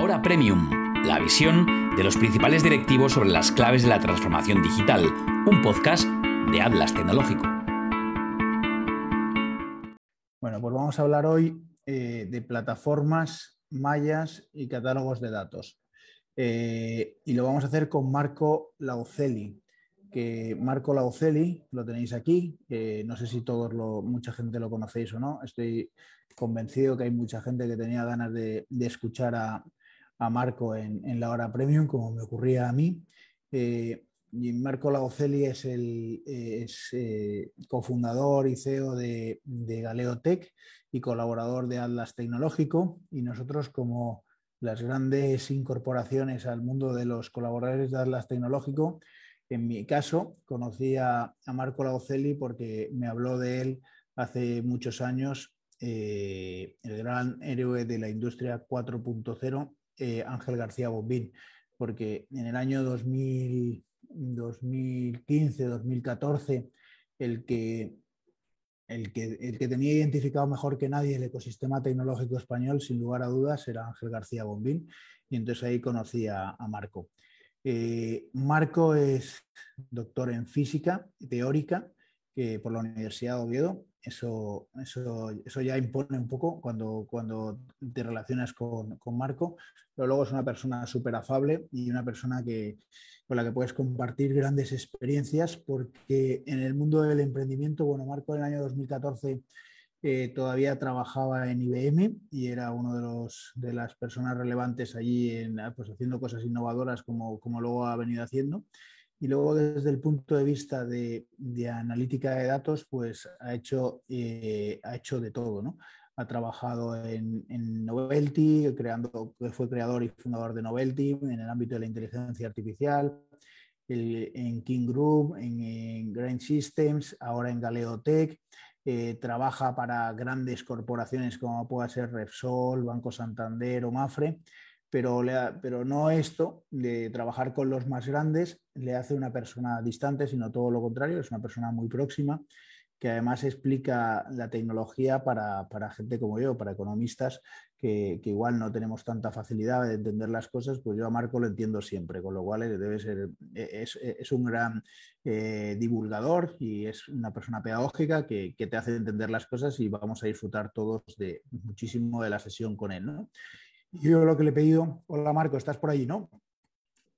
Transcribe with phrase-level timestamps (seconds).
[0.00, 0.70] Ahora Premium,
[1.04, 5.04] la visión de los principales directivos sobre las claves de la transformación digital,
[5.46, 6.08] un podcast
[6.50, 7.42] de Atlas Tecnológico.
[10.40, 15.78] Bueno, pues vamos a hablar hoy eh, de plataformas, mallas y catálogos de datos.
[16.34, 19.62] Eh, y lo vamos a hacer con Marco Lauceli,
[20.10, 22.58] que Marco Lauceli, lo tenéis aquí,
[23.04, 25.92] no sé si todos lo, mucha gente lo conocéis o no, estoy
[26.34, 29.62] convencido que hay mucha gente que tenía ganas de, escuchar a,
[30.28, 33.02] Marco en, la hora premium, como me ocurría a mí.
[33.52, 40.52] Eh, y Marco Lauceli es el eh, cofundador y CEO de, de Galeo Tech
[40.92, 43.00] y colaborador de Atlas Tecnológico.
[43.10, 44.24] Y nosotros, como
[44.60, 49.00] las grandes incorporaciones al mundo de los colaboradores de Atlas Tecnológico,
[49.50, 53.82] en mi caso, conocí a, Marco Lauceli porque me habló de él
[54.14, 61.32] hace muchos años, eh, el gran héroe de la industria 4.0, eh, Ángel García Bombín,
[61.76, 66.70] porque en el año 2015, 2014,
[67.18, 67.98] el que,
[68.88, 73.22] el, que, el que tenía identificado mejor que nadie el ecosistema tecnológico español, sin lugar
[73.22, 74.88] a dudas, era Ángel García Bombín,
[75.28, 77.10] y entonces ahí conocí a Marco.
[77.62, 79.42] Eh, Marco es
[79.90, 81.86] doctor en física teórica
[82.62, 83.84] por la Universidad de Oviedo.
[84.02, 87.60] Eso, eso, eso, ya impone un poco cuando, cuando
[87.92, 89.56] te relacionas con, Marco,
[89.94, 92.78] pero luego es una persona súper afable y una persona que,
[93.26, 98.34] con la que puedes compartir grandes experiencias porque en el mundo del emprendimiento, bueno, Marco
[98.34, 99.42] en el año 2014
[100.34, 105.58] todavía trabajaba en IBM y era uno de, los, de las personas relevantes allí en,
[105.76, 108.64] pues, haciendo cosas innovadoras como, como luego ha venido haciendo.
[109.20, 114.02] Y luego desde el punto de vista de, de analítica de datos, pues ha hecho,
[114.08, 115.78] eh, ha hecho de todo, ¿no?
[116.16, 121.74] Ha trabajado en, en, Novelty, creando, fue creador y fundador de Novelty en el ámbito
[121.74, 123.20] de la inteligencia artificial,
[123.88, 128.38] en King Group, en, en Grain Systems, ahora en Galeo Tech
[128.86, 134.40] eh, trabaja para grandes corporaciones como pueda ser Repsol, Banco Santander o Mafre,
[134.90, 135.22] pero,
[135.62, 140.50] pero no esto de trabajar con los más grandes le hace una persona distante, sino
[140.50, 142.42] todo lo contrario, es una persona muy próxima
[143.00, 147.40] que además explica la tecnología para, gente como yo, para economistas
[147.78, 151.46] que, igual no tenemos tanta facilidad de entender las cosas, pues yo a Marco lo
[151.46, 154.82] entiendo siempre, con lo cual debe ser, es, un gran
[155.24, 160.22] eh, divulgador y es una persona pedagógica que, te hace entender las cosas y vamos
[160.22, 163.06] a disfrutar todos de muchísimo de la sesión con él.
[163.06, 163.30] ¿no?
[163.92, 166.30] Yo lo que le he pedido, hola Marco, estás por allí, ¿no?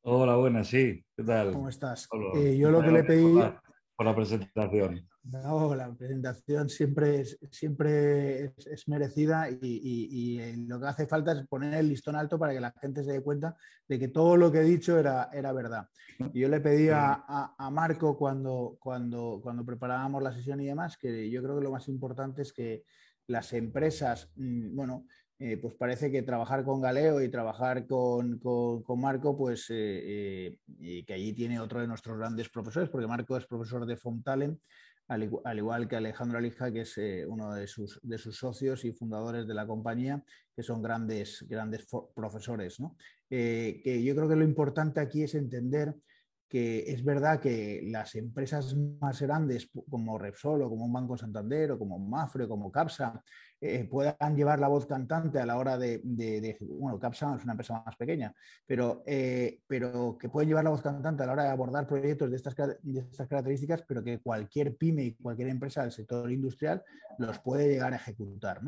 [0.02, 1.04] Hola, buenas, sí.
[1.14, 1.52] ¿Qué tal?
[1.52, 2.08] ¿Cómo estás?
[2.34, 3.60] Eh, yo lo que le he pedido
[3.94, 5.06] por la presentación.
[5.24, 11.46] No, la presentación siempre es, siempre es, merecida y, eh, lo que hace falta es
[11.46, 13.54] poner el listón alto para que la gente se dé cuenta
[13.86, 15.86] de que todo lo que he dicho era, era verdad.
[16.32, 20.96] Y yo le pedí a, a, Marco cuando, cuando, cuando preparábamos la sesión y demás
[20.96, 22.82] que yo creo que lo más importante es que
[23.28, 25.06] las empresas, mm, bueno,
[25.44, 28.40] eh, pues parece que trabajar con Galeo y trabajar con,
[28.96, 33.44] Marco, pues eh, eh, que allí tiene otro de nuestros grandes profesores, porque Marco es
[33.46, 34.60] profesor de Fontalen,
[35.08, 39.48] al, igual que Alejandro Alija, que es uno de sus, de sus, socios y fundadores
[39.48, 40.22] de la compañía,
[40.54, 42.78] que son grandes, grandes profesores.
[43.28, 45.92] que yo creo que lo importante aquí es entender
[46.48, 51.72] que es verdad que las empresas más grandes como Repsol o como un Banco Santander
[51.72, 53.24] o como Mafre o como Capsa
[53.64, 56.00] eh, puedan llevar la voz cantante a la hora de,
[56.62, 58.34] bueno, Capsa es una empresa más pequeña,
[58.66, 62.28] pero, eh, pero que pueden llevar la voz cantante a la hora de abordar proyectos
[62.28, 66.82] de estas, de estas características, pero que cualquier pyme y cualquier empresa del sector industrial
[67.18, 68.60] los puede llegar a ejecutar.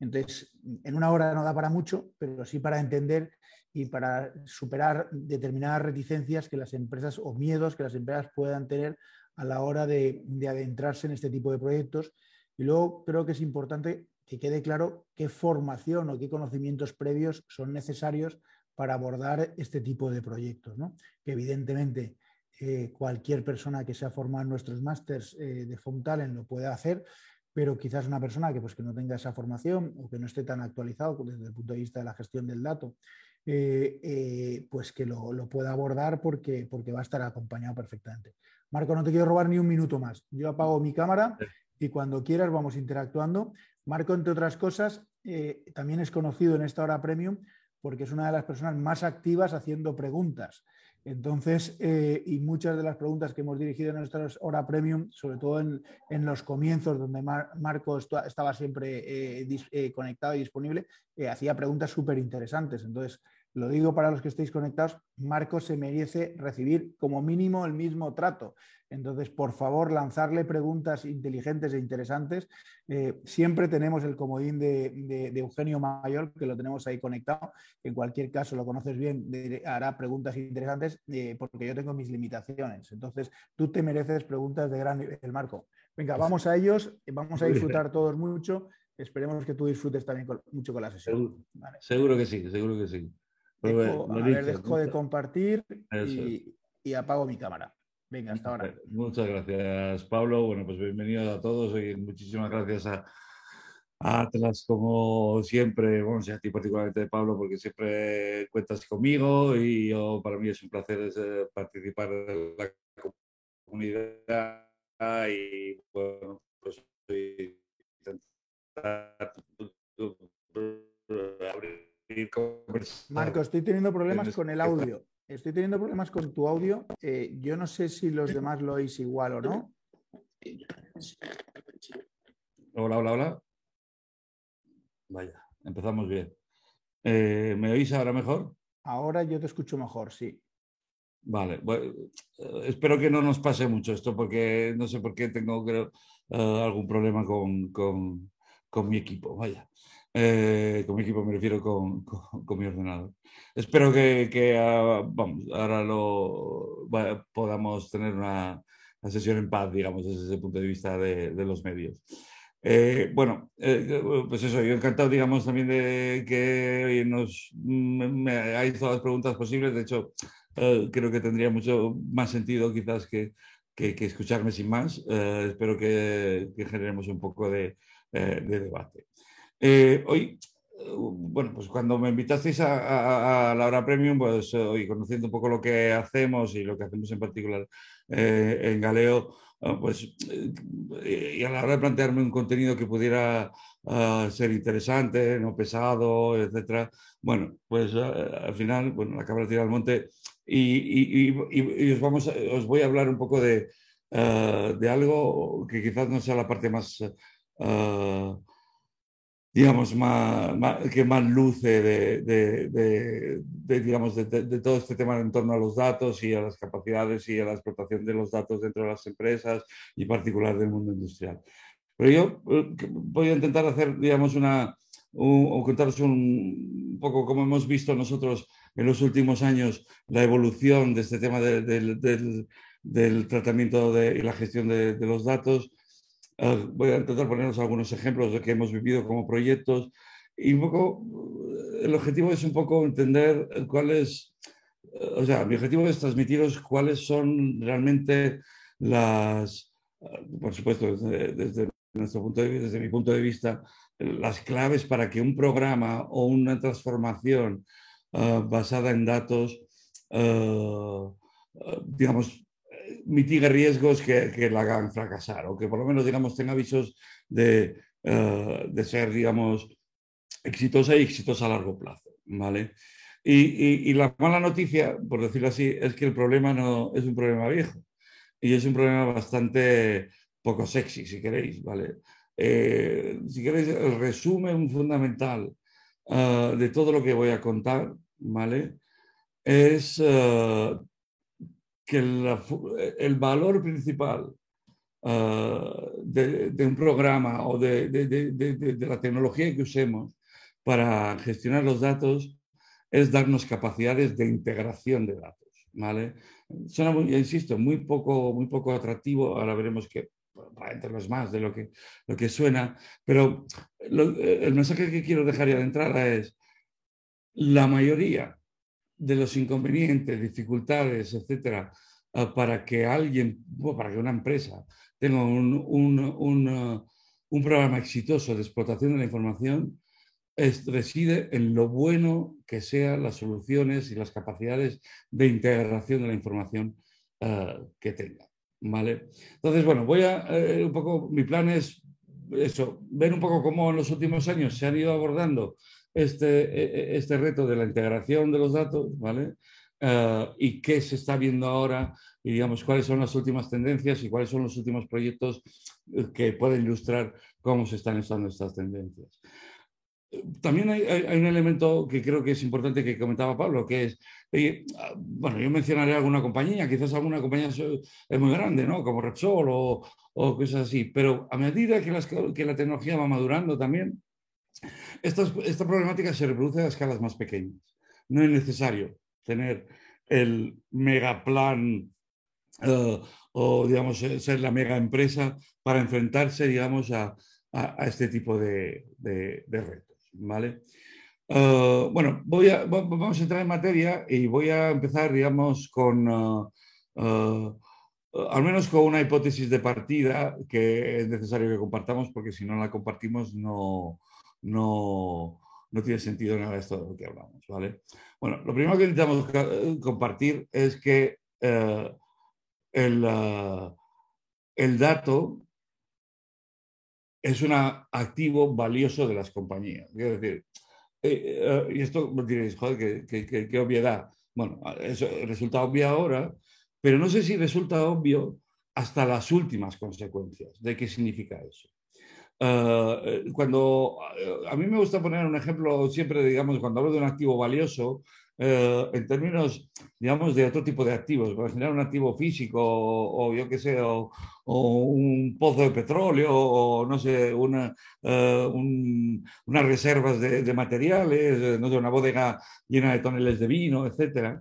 [0.00, 0.50] Entonces,
[0.82, 3.30] en una hora no da para mucho, pero sí para entender
[3.72, 8.98] y para superar determinadas reticencias que las empresas o miedos que las empresas puedan tener
[9.36, 12.12] a la hora de, adentrarse en este tipo de proyectos.
[12.58, 17.44] Y luego creo que es importante que quede claro qué formación o qué conocimientos previos
[17.48, 18.38] son necesarios
[18.76, 20.76] para abordar este tipo de proyectos.
[21.24, 22.14] Que evidentemente
[22.60, 27.02] eh, cualquier persona que sea formada en nuestros másters eh, de Fontalen lo puede hacer,
[27.52, 30.44] pero quizás una persona que, pues, que no tenga esa formación o que no esté
[30.44, 32.94] tan actualizado desde el punto de vista de la gestión del dato
[33.46, 38.36] eh, eh, pues que lo, pueda abordar porque, porque va a estar acompañado perfectamente.
[38.70, 40.24] Marco, no te quiero robar ni un minuto más.
[40.30, 41.36] Yo apago mi cámara
[41.80, 43.52] y cuando quieras vamos interactuando.
[43.86, 47.38] Marco, entre otras cosas, eh, también es conocido en esta hora premium
[47.80, 50.64] porque es una de las personas más activas haciendo preguntas.
[51.02, 55.58] Entonces, y muchas de las preguntas que hemos dirigido en nuestra hora premium, sobre todo
[55.58, 59.46] en, los comienzos donde Marco estaba siempre
[59.94, 60.86] conectado y disponible,
[61.26, 62.84] hacía preguntas súper interesantes.
[62.84, 63.18] Entonces,
[63.54, 68.14] lo digo para los que estéis conectados, Marcos se merece recibir como mínimo el mismo
[68.14, 68.54] trato.
[68.90, 72.48] Entonces, por favor, lanzarle preguntas inteligentes e interesantes.
[72.88, 77.52] Eh, siempre tenemos el comodín de, Eugenio Mayor, que lo tenemos ahí conectado.
[77.84, 79.30] En cualquier caso, lo conoces bien,
[79.64, 82.90] hará preguntas interesantes eh, porque yo tengo mis limitaciones.
[82.90, 85.66] Entonces, tú te mereces preguntas de gran nivel, Marco.
[85.96, 88.70] Venga, vamos a ellos, vamos a disfrutar todos mucho.
[88.98, 91.46] Esperemos que tú disfrutes también mucho con la sesión.
[91.78, 93.10] Seguro, que sí, seguro que sí.
[93.62, 95.64] Dejo, a ver, dejo de compartir
[96.82, 97.74] y apago mi cámara.
[98.08, 98.74] Venga, hasta ahora.
[98.88, 100.46] Muchas gracias, Pablo.
[100.46, 103.04] Bueno, pues bienvenidos a todos y muchísimas gracias a,
[104.02, 109.92] Atlas, como siempre, bueno, a ti particularmente, Pablo, porque siempre cuentas conmigo y
[110.24, 112.72] para mí es un placer eh, participar en la
[113.66, 114.66] comunidad
[115.28, 116.82] y bueno, pues
[117.98, 119.34] intentar
[123.10, 125.04] Marco, estoy teniendo problemas con el audio.
[125.30, 126.86] Estoy teniendo problemas con tu audio.
[127.00, 129.74] Eh, yo no sé si los demás lo oís igual o no.
[132.74, 133.42] Hola, hola, hola.
[135.08, 136.34] Vaya, empezamos bien.
[137.04, 138.56] Eh, ¿Me oís ahora mejor?
[138.82, 140.40] Ahora yo te escucho mejor, sí.
[141.22, 145.64] Vale, eh, espero que no nos pase mucho esto porque no sé por qué tengo
[145.64, 145.92] creo,
[146.28, 149.36] algún problema con, con mi equipo.
[149.36, 149.70] Vaya.
[150.12, 153.12] Eh, con mi equipo me refiero con, con, mi ordenador.
[153.54, 156.88] Espero que, que ah, vamos, ahora lo,
[157.32, 158.60] podamos tener una,
[159.02, 162.02] una, sesión en paz, digamos, desde ese punto de vista de, de los medios.
[162.62, 168.78] Eh, bueno, eh, pues eso, yo encantado, digamos, también de que nos me, me hayáis
[168.78, 169.74] todas las preguntas posibles.
[169.74, 170.12] De hecho,
[170.54, 173.32] creo que tendría mucho más sentido quizás que,
[173.74, 174.98] que, que escucharme sin más.
[175.08, 177.78] espero que, que, generemos un poco de,
[178.12, 179.06] de debate.
[179.62, 180.38] Eh, hoy,
[180.96, 185.60] bueno, pues cuando me invitasteis a, la hora premium, pues hoy conociendo un poco lo
[185.60, 187.68] que hacemos y lo que hacemos en particular
[188.08, 189.36] eh, en Galeo,
[189.80, 193.52] pues eh, y a la hora de plantearme un contenido que pudiera
[193.86, 196.90] ah, ser interesante, no pesado, etcétera,
[197.20, 200.08] bueno, pues ah, al final, bueno, la cabra tira al monte
[200.46, 201.30] y,
[201.92, 203.68] os, vamos, os voy a hablar un poco de,
[204.10, 206.98] de algo que quizás no sea la parte más
[209.52, 215.76] digamos, más, que más luce de, digamos, de, todo este tema en torno a los
[215.76, 219.06] datos y a las capacidades y a la explotación de los datos dentro de las
[219.06, 219.64] empresas
[219.96, 221.40] y particular del mundo industrial.
[221.96, 224.76] Pero yo eh, voy a intentar hacer, digamos, una,
[225.12, 231.00] o contaros un, poco cómo hemos visto nosotros en los últimos años la evolución de
[231.00, 232.00] este tema del,
[232.82, 235.72] del, tratamiento y la gestión de, los datos
[236.72, 239.90] voy a intentar ponernos algunos ejemplos de que hemos vivido como proyectos.
[240.36, 241.04] Y un poco,
[241.82, 244.34] el objetivo es un poco entender cuáles,
[245.16, 248.40] o sea, mi objetivo es transmitiros cuáles son realmente
[248.78, 249.72] las,
[250.40, 253.62] por supuesto, desde, nuestro punto de desde mi punto de vista,
[253.98, 257.66] las claves para que un programa o una transformación
[258.12, 259.60] ah, basada en datos,
[260.10, 261.12] ah,
[261.84, 262.42] digamos,
[263.06, 266.96] mitigue riesgos que, la hagan fracasar o que por lo menos, digamos, tenga avisos
[267.28, 269.68] de, uh, de ser, digamos,
[270.44, 272.72] exitosa y exitosa a largo plazo, ¿vale?
[273.22, 277.14] Y, y, la mala noticia, por decirlo así, es que el problema no es un
[277.14, 277.84] problema viejo
[278.40, 280.08] y es un problema bastante
[280.42, 281.96] poco sexy, si queréis, ¿vale?
[282.36, 285.52] Eh, si queréis, el resumen fundamental
[286.06, 288.78] uh, de todo lo que voy a contar, ¿vale?
[289.44, 290.00] Es
[291.90, 294.32] que el, valor principal
[295.02, 300.12] ah, de, un programa o de, la tecnología que usemos
[300.62, 302.38] para gestionar los datos
[302.92, 305.48] es darnos capacidades de integración de datos.
[305.72, 306.14] ¿vale?
[306.68, 310.10] Suena, muy, insisto, muy poco, muy poco atractivo, ahora veremos que
[310.54, 311.70] para entenderlo más de lo que,
[312.06, 313.46] lo que suena, pero
[313.80, 316.36] el mensaje que quiero dejar ya de entrada es
[317.34, 318.39] la mayoría
[319.00, 321.72] de los inconvenientes, dificultades, etcétera,
[322.12, 323.44] eh, para que alguien,
[323.76, 324.62] para que una empresa
[324.98, 326.80] tenga un, un, un, eh,
[327.30, 329.80] un programa exitoso de explotación de la información,
[330.36, 334.80] es, reside en lo bueno que sean las soluciones y las capacidades
[335.10, 336.76] de integración de la información
[337.20, 338.26] uh, que tenga.
[338.60, 339.08] ¿vale?
[339.36, 341.82] Entonces, bueno, voy a, uh, un poco, mi plan es
[342.32, 345.56] eso, ver un poco cómo en los últimos años se han ido abordando
[345.94, 349.34] este, e, e, este reto de la integración de los datos, ¿vale?
[349.82, 354.10] Uh, y qué se está viendo ahora y digamos cuáles son las últimas tendencias y
[354.10, 355.42] cuáles son los últimos proyectos
[356.12, 359.18] que pueden ilustrar cómo se están usando estas tendencias.
[360.42, 360.82] también hay,
[361.16, 363.98] un elemento que creo que es importante que comentaba Pablo, que es,
[364.76, 368.84] ah, bueno, yo mencionaré alguna compañía, quizás alguna compañía es muy grande, ¿no?
[368.84, 373.56] Como Repsol o, o cosas así, pero a medida que, que la tecnología va madurando
[373.56, 374.02] también,
[375.02, 377.76] esta, esta problemática se reproduce a escalas más pequeñas.
[378.08, 379.68] No es necesario tener
[380.06, 381.90] el megaplan
[382.62, 382.98] uh,
[383.32, 387.16] o, digamos, ser la mega empresa para enfrentarse, digamos, a,
[387.52, 390.62] a, este tipo de, de, retos, ¿vale?
[391.28, 397.60] Uh, bueno, voy vamos a entrar en materia y voy a empezar, digamos, con, uh,
[398.12, 402.56] al menos con una hipótesis de partida que es necesario que compartamos porque si no
[402.56, 404.00] la compartimos no,
[404.42, 407.82] no, no tiene sentido nada esto de lo que hablamos, ¿vale?
[408.20, 411.94] Bueno, lo primero que necesitamos eh, compartir es que eh,
[412.72, 413.74] el, uh,
[414.54, 415.42] el, dato
[417.22, 419.90] es un activo valioso de las compañías.
[419.90, 420.44] Es decir,
[421.02, 424.10] eh, y esto diréis, joder, qué, obviedad.
[424.34, 426.34] Bueno, eso resulta obvio ahora,
[426.80, 428.38] pero no sé si resulta obvio
[428.74, 431.68] hasta las últimas consecuencias de qué significa eso.
[432.42, 433.98] Eh, cuando
[434.50, 438.02] a mí me gusta poner un ejemplo siempre, digamos, cuando hablo de un activo valioso,
[438.38, 443.34] eh, en términos, digamos, de otro tipo de activos, para generar un activo físico o,
[443.34, 444.10] yo qué sé, o,
[444.46, 448.48] un pozo de petróleo o no sé, una, uh,
[449.46, 454.40] unas reservas de, materiales, no sé, una bodega llena de toneles de vino, etc.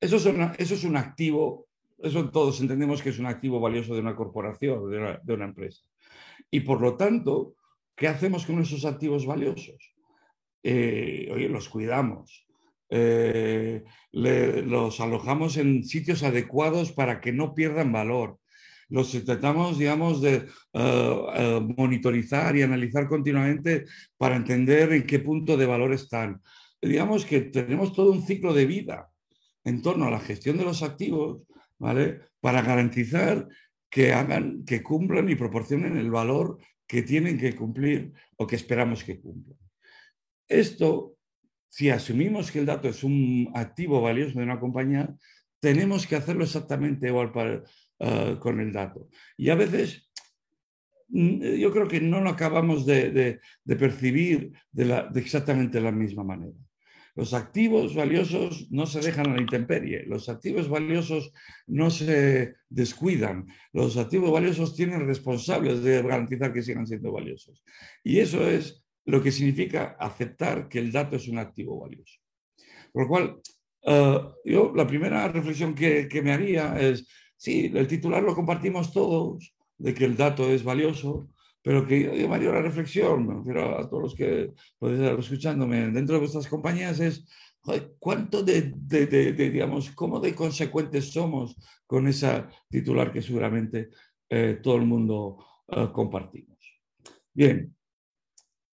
[0.00, 0.26] Eso es,
[0.58, 1.66] eso es un activo,
[1.98, 5.44] eso todos entendemos que es un activo valioso de una corporación, de una, de una
[5.46, 5.82] empresa.
[6.52, 7.56] Y por lo tanto,
[7.96, 9.94] ¿qué hacemos con esos activos valiosos?
[10.62, 12.46] Eh, oye, los cuidamos,
[12.90, 13.82] eh,
[14.12, 18.38] los alojamos en sitios adecuados para que no pierdan valor.
[18.90, 23.86] Los tratamos, digamos, de eh, monitorizar y analizar continuamente
[24.18, 26.42] para entender en qué punto de valor están.
[26.82, 29.08] Digamos que tenemos todo un ciclo de vida
[29.64, 31.46] en torno a la gestión de los activos,
[31.78, 32.20] ¿vale?
[32.40, 33.48] Para garantizar
[33.92, 39.04] que hagan, que cumplan y proporcionen el valor que tienen que cumplir o que esperamos
[39.04, 39.58] que cumplan.
[40.48, 41.18] Esto,
[41.68, 45.14] si asumimos que el dato es un activo valioso de una compañía,
[45.60, 47.64] tenemos que hacerlo exactamente igual
[47.98, 49.10] eh, con el dato.
[49.36, 50.10] Y a veces
[51.08, 56.56] mm, yo creo que no lo acabamos de, percibir de, de exactamente la misma manera.
[57.14, 61.30] Los activos valiosos no se dejan a la intemperie, los activos valiosos
[61.66, 67.62] no se descuidan, los activos valiosos tienen responsables de garantizar que sigan siendo valiosos.
[68.02, 72.18] Y eso es lo que significa aceptar que el dato es un activo valioso.
[72.92, 73.40] Por lo cual,
[73.82, 79.54] eh, yo la primera reflexión que, me haría es, sí, el titular lo compartimos todos,
[79.76, 81.28] de que el dato es valioso,
[81.62, 85.90] pero que yo haría la reflexión, me refiero a todos los que podéis estar escuchándome
[85.90, 87.24] dentro de vuestras compañías, es
[87.98, 93.90] cuánto de, de, digamos, cómo de consecuentes somos con esa titular que seguramente
[94.28, 95.38] eh, todo el mundo
[95.68, 96.58] eh, compartimos.
[97.32, 97.74] Bien,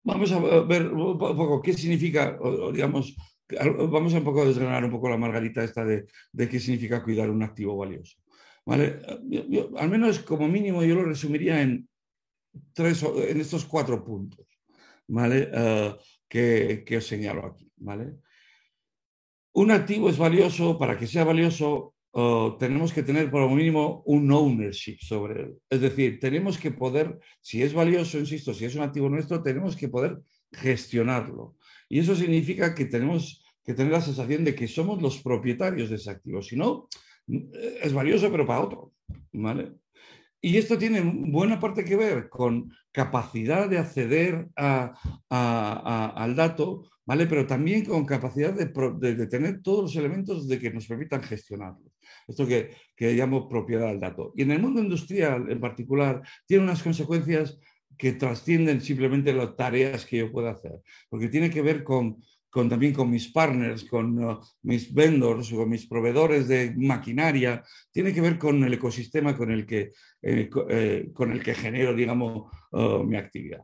[0.03, 2.39] vamos a ver un poco qué significa,
[2.72, 3.15] digamos,
[3.89, 7.29] vamos a un poco desgranar un poco la margarita esta de, de qué significa cuidar
[7.29, 8.17] un activo valioso.
[8.65, 9.00] ¿Vale?
[9.77, 11.88] al menos como mínimo yo lo resumiría en
[12.73, 14.45] tres, en estos cuatro puntos,
[15.07, 15.49] ¿vale?
[15.53, 15.95] Eh,
[16.27, 18.15] que, que, os señalo aquí, ¿vale?
[19.53, 24.03] Un activo es valioso, para que sea valioso, eh, tenemos que tener por lo mínimo
[24.05, 25.57] un ownership sobre él.
[25.69, 29.75] Es decir, tenemos que poder, si es valioso, insisto, si es un activo nuestro, tenemos
[29.75, 30.19] que poder
[30.51, 31.55] gestionarlo.
[31.89, 35.95] Y eso significa que tenemos que tener la sensación de que somos los propietarios de
[35.95, 36.41] ese activo.
[36.41, 36.87] Si no,
[37.27, 38.93] es valioso, pero para otro.
[39.33, 39.73] ¿vale?
[40.47, 47.27] Y esto tiene buena parte que ver con capacidad de acceder al dato, ¿vale?
[47.27, 51.91] Pero también con capacidad de, tener todos los elementos de que nos permitan gestionarlo.
[52.29, 54.31] Esto que, que llamo propiedad del dato.
[54.37, 57.59] Y en el mundo industrial en particular tiene unas consecuencias
[57.97, 62.23] que trascienden simplemente las tareas que yo puedo hacer, porque tiene que ver con
[62.65, 68.21] también con mis partners, con uh, mis vendors, con mis proveedores de maquinaria, tiene que
[68.21, 73.03] ver con el ecosistema con el que, eh, eh, con el que genero, digamos, uh,
[73.03, 73.61] mi actividad.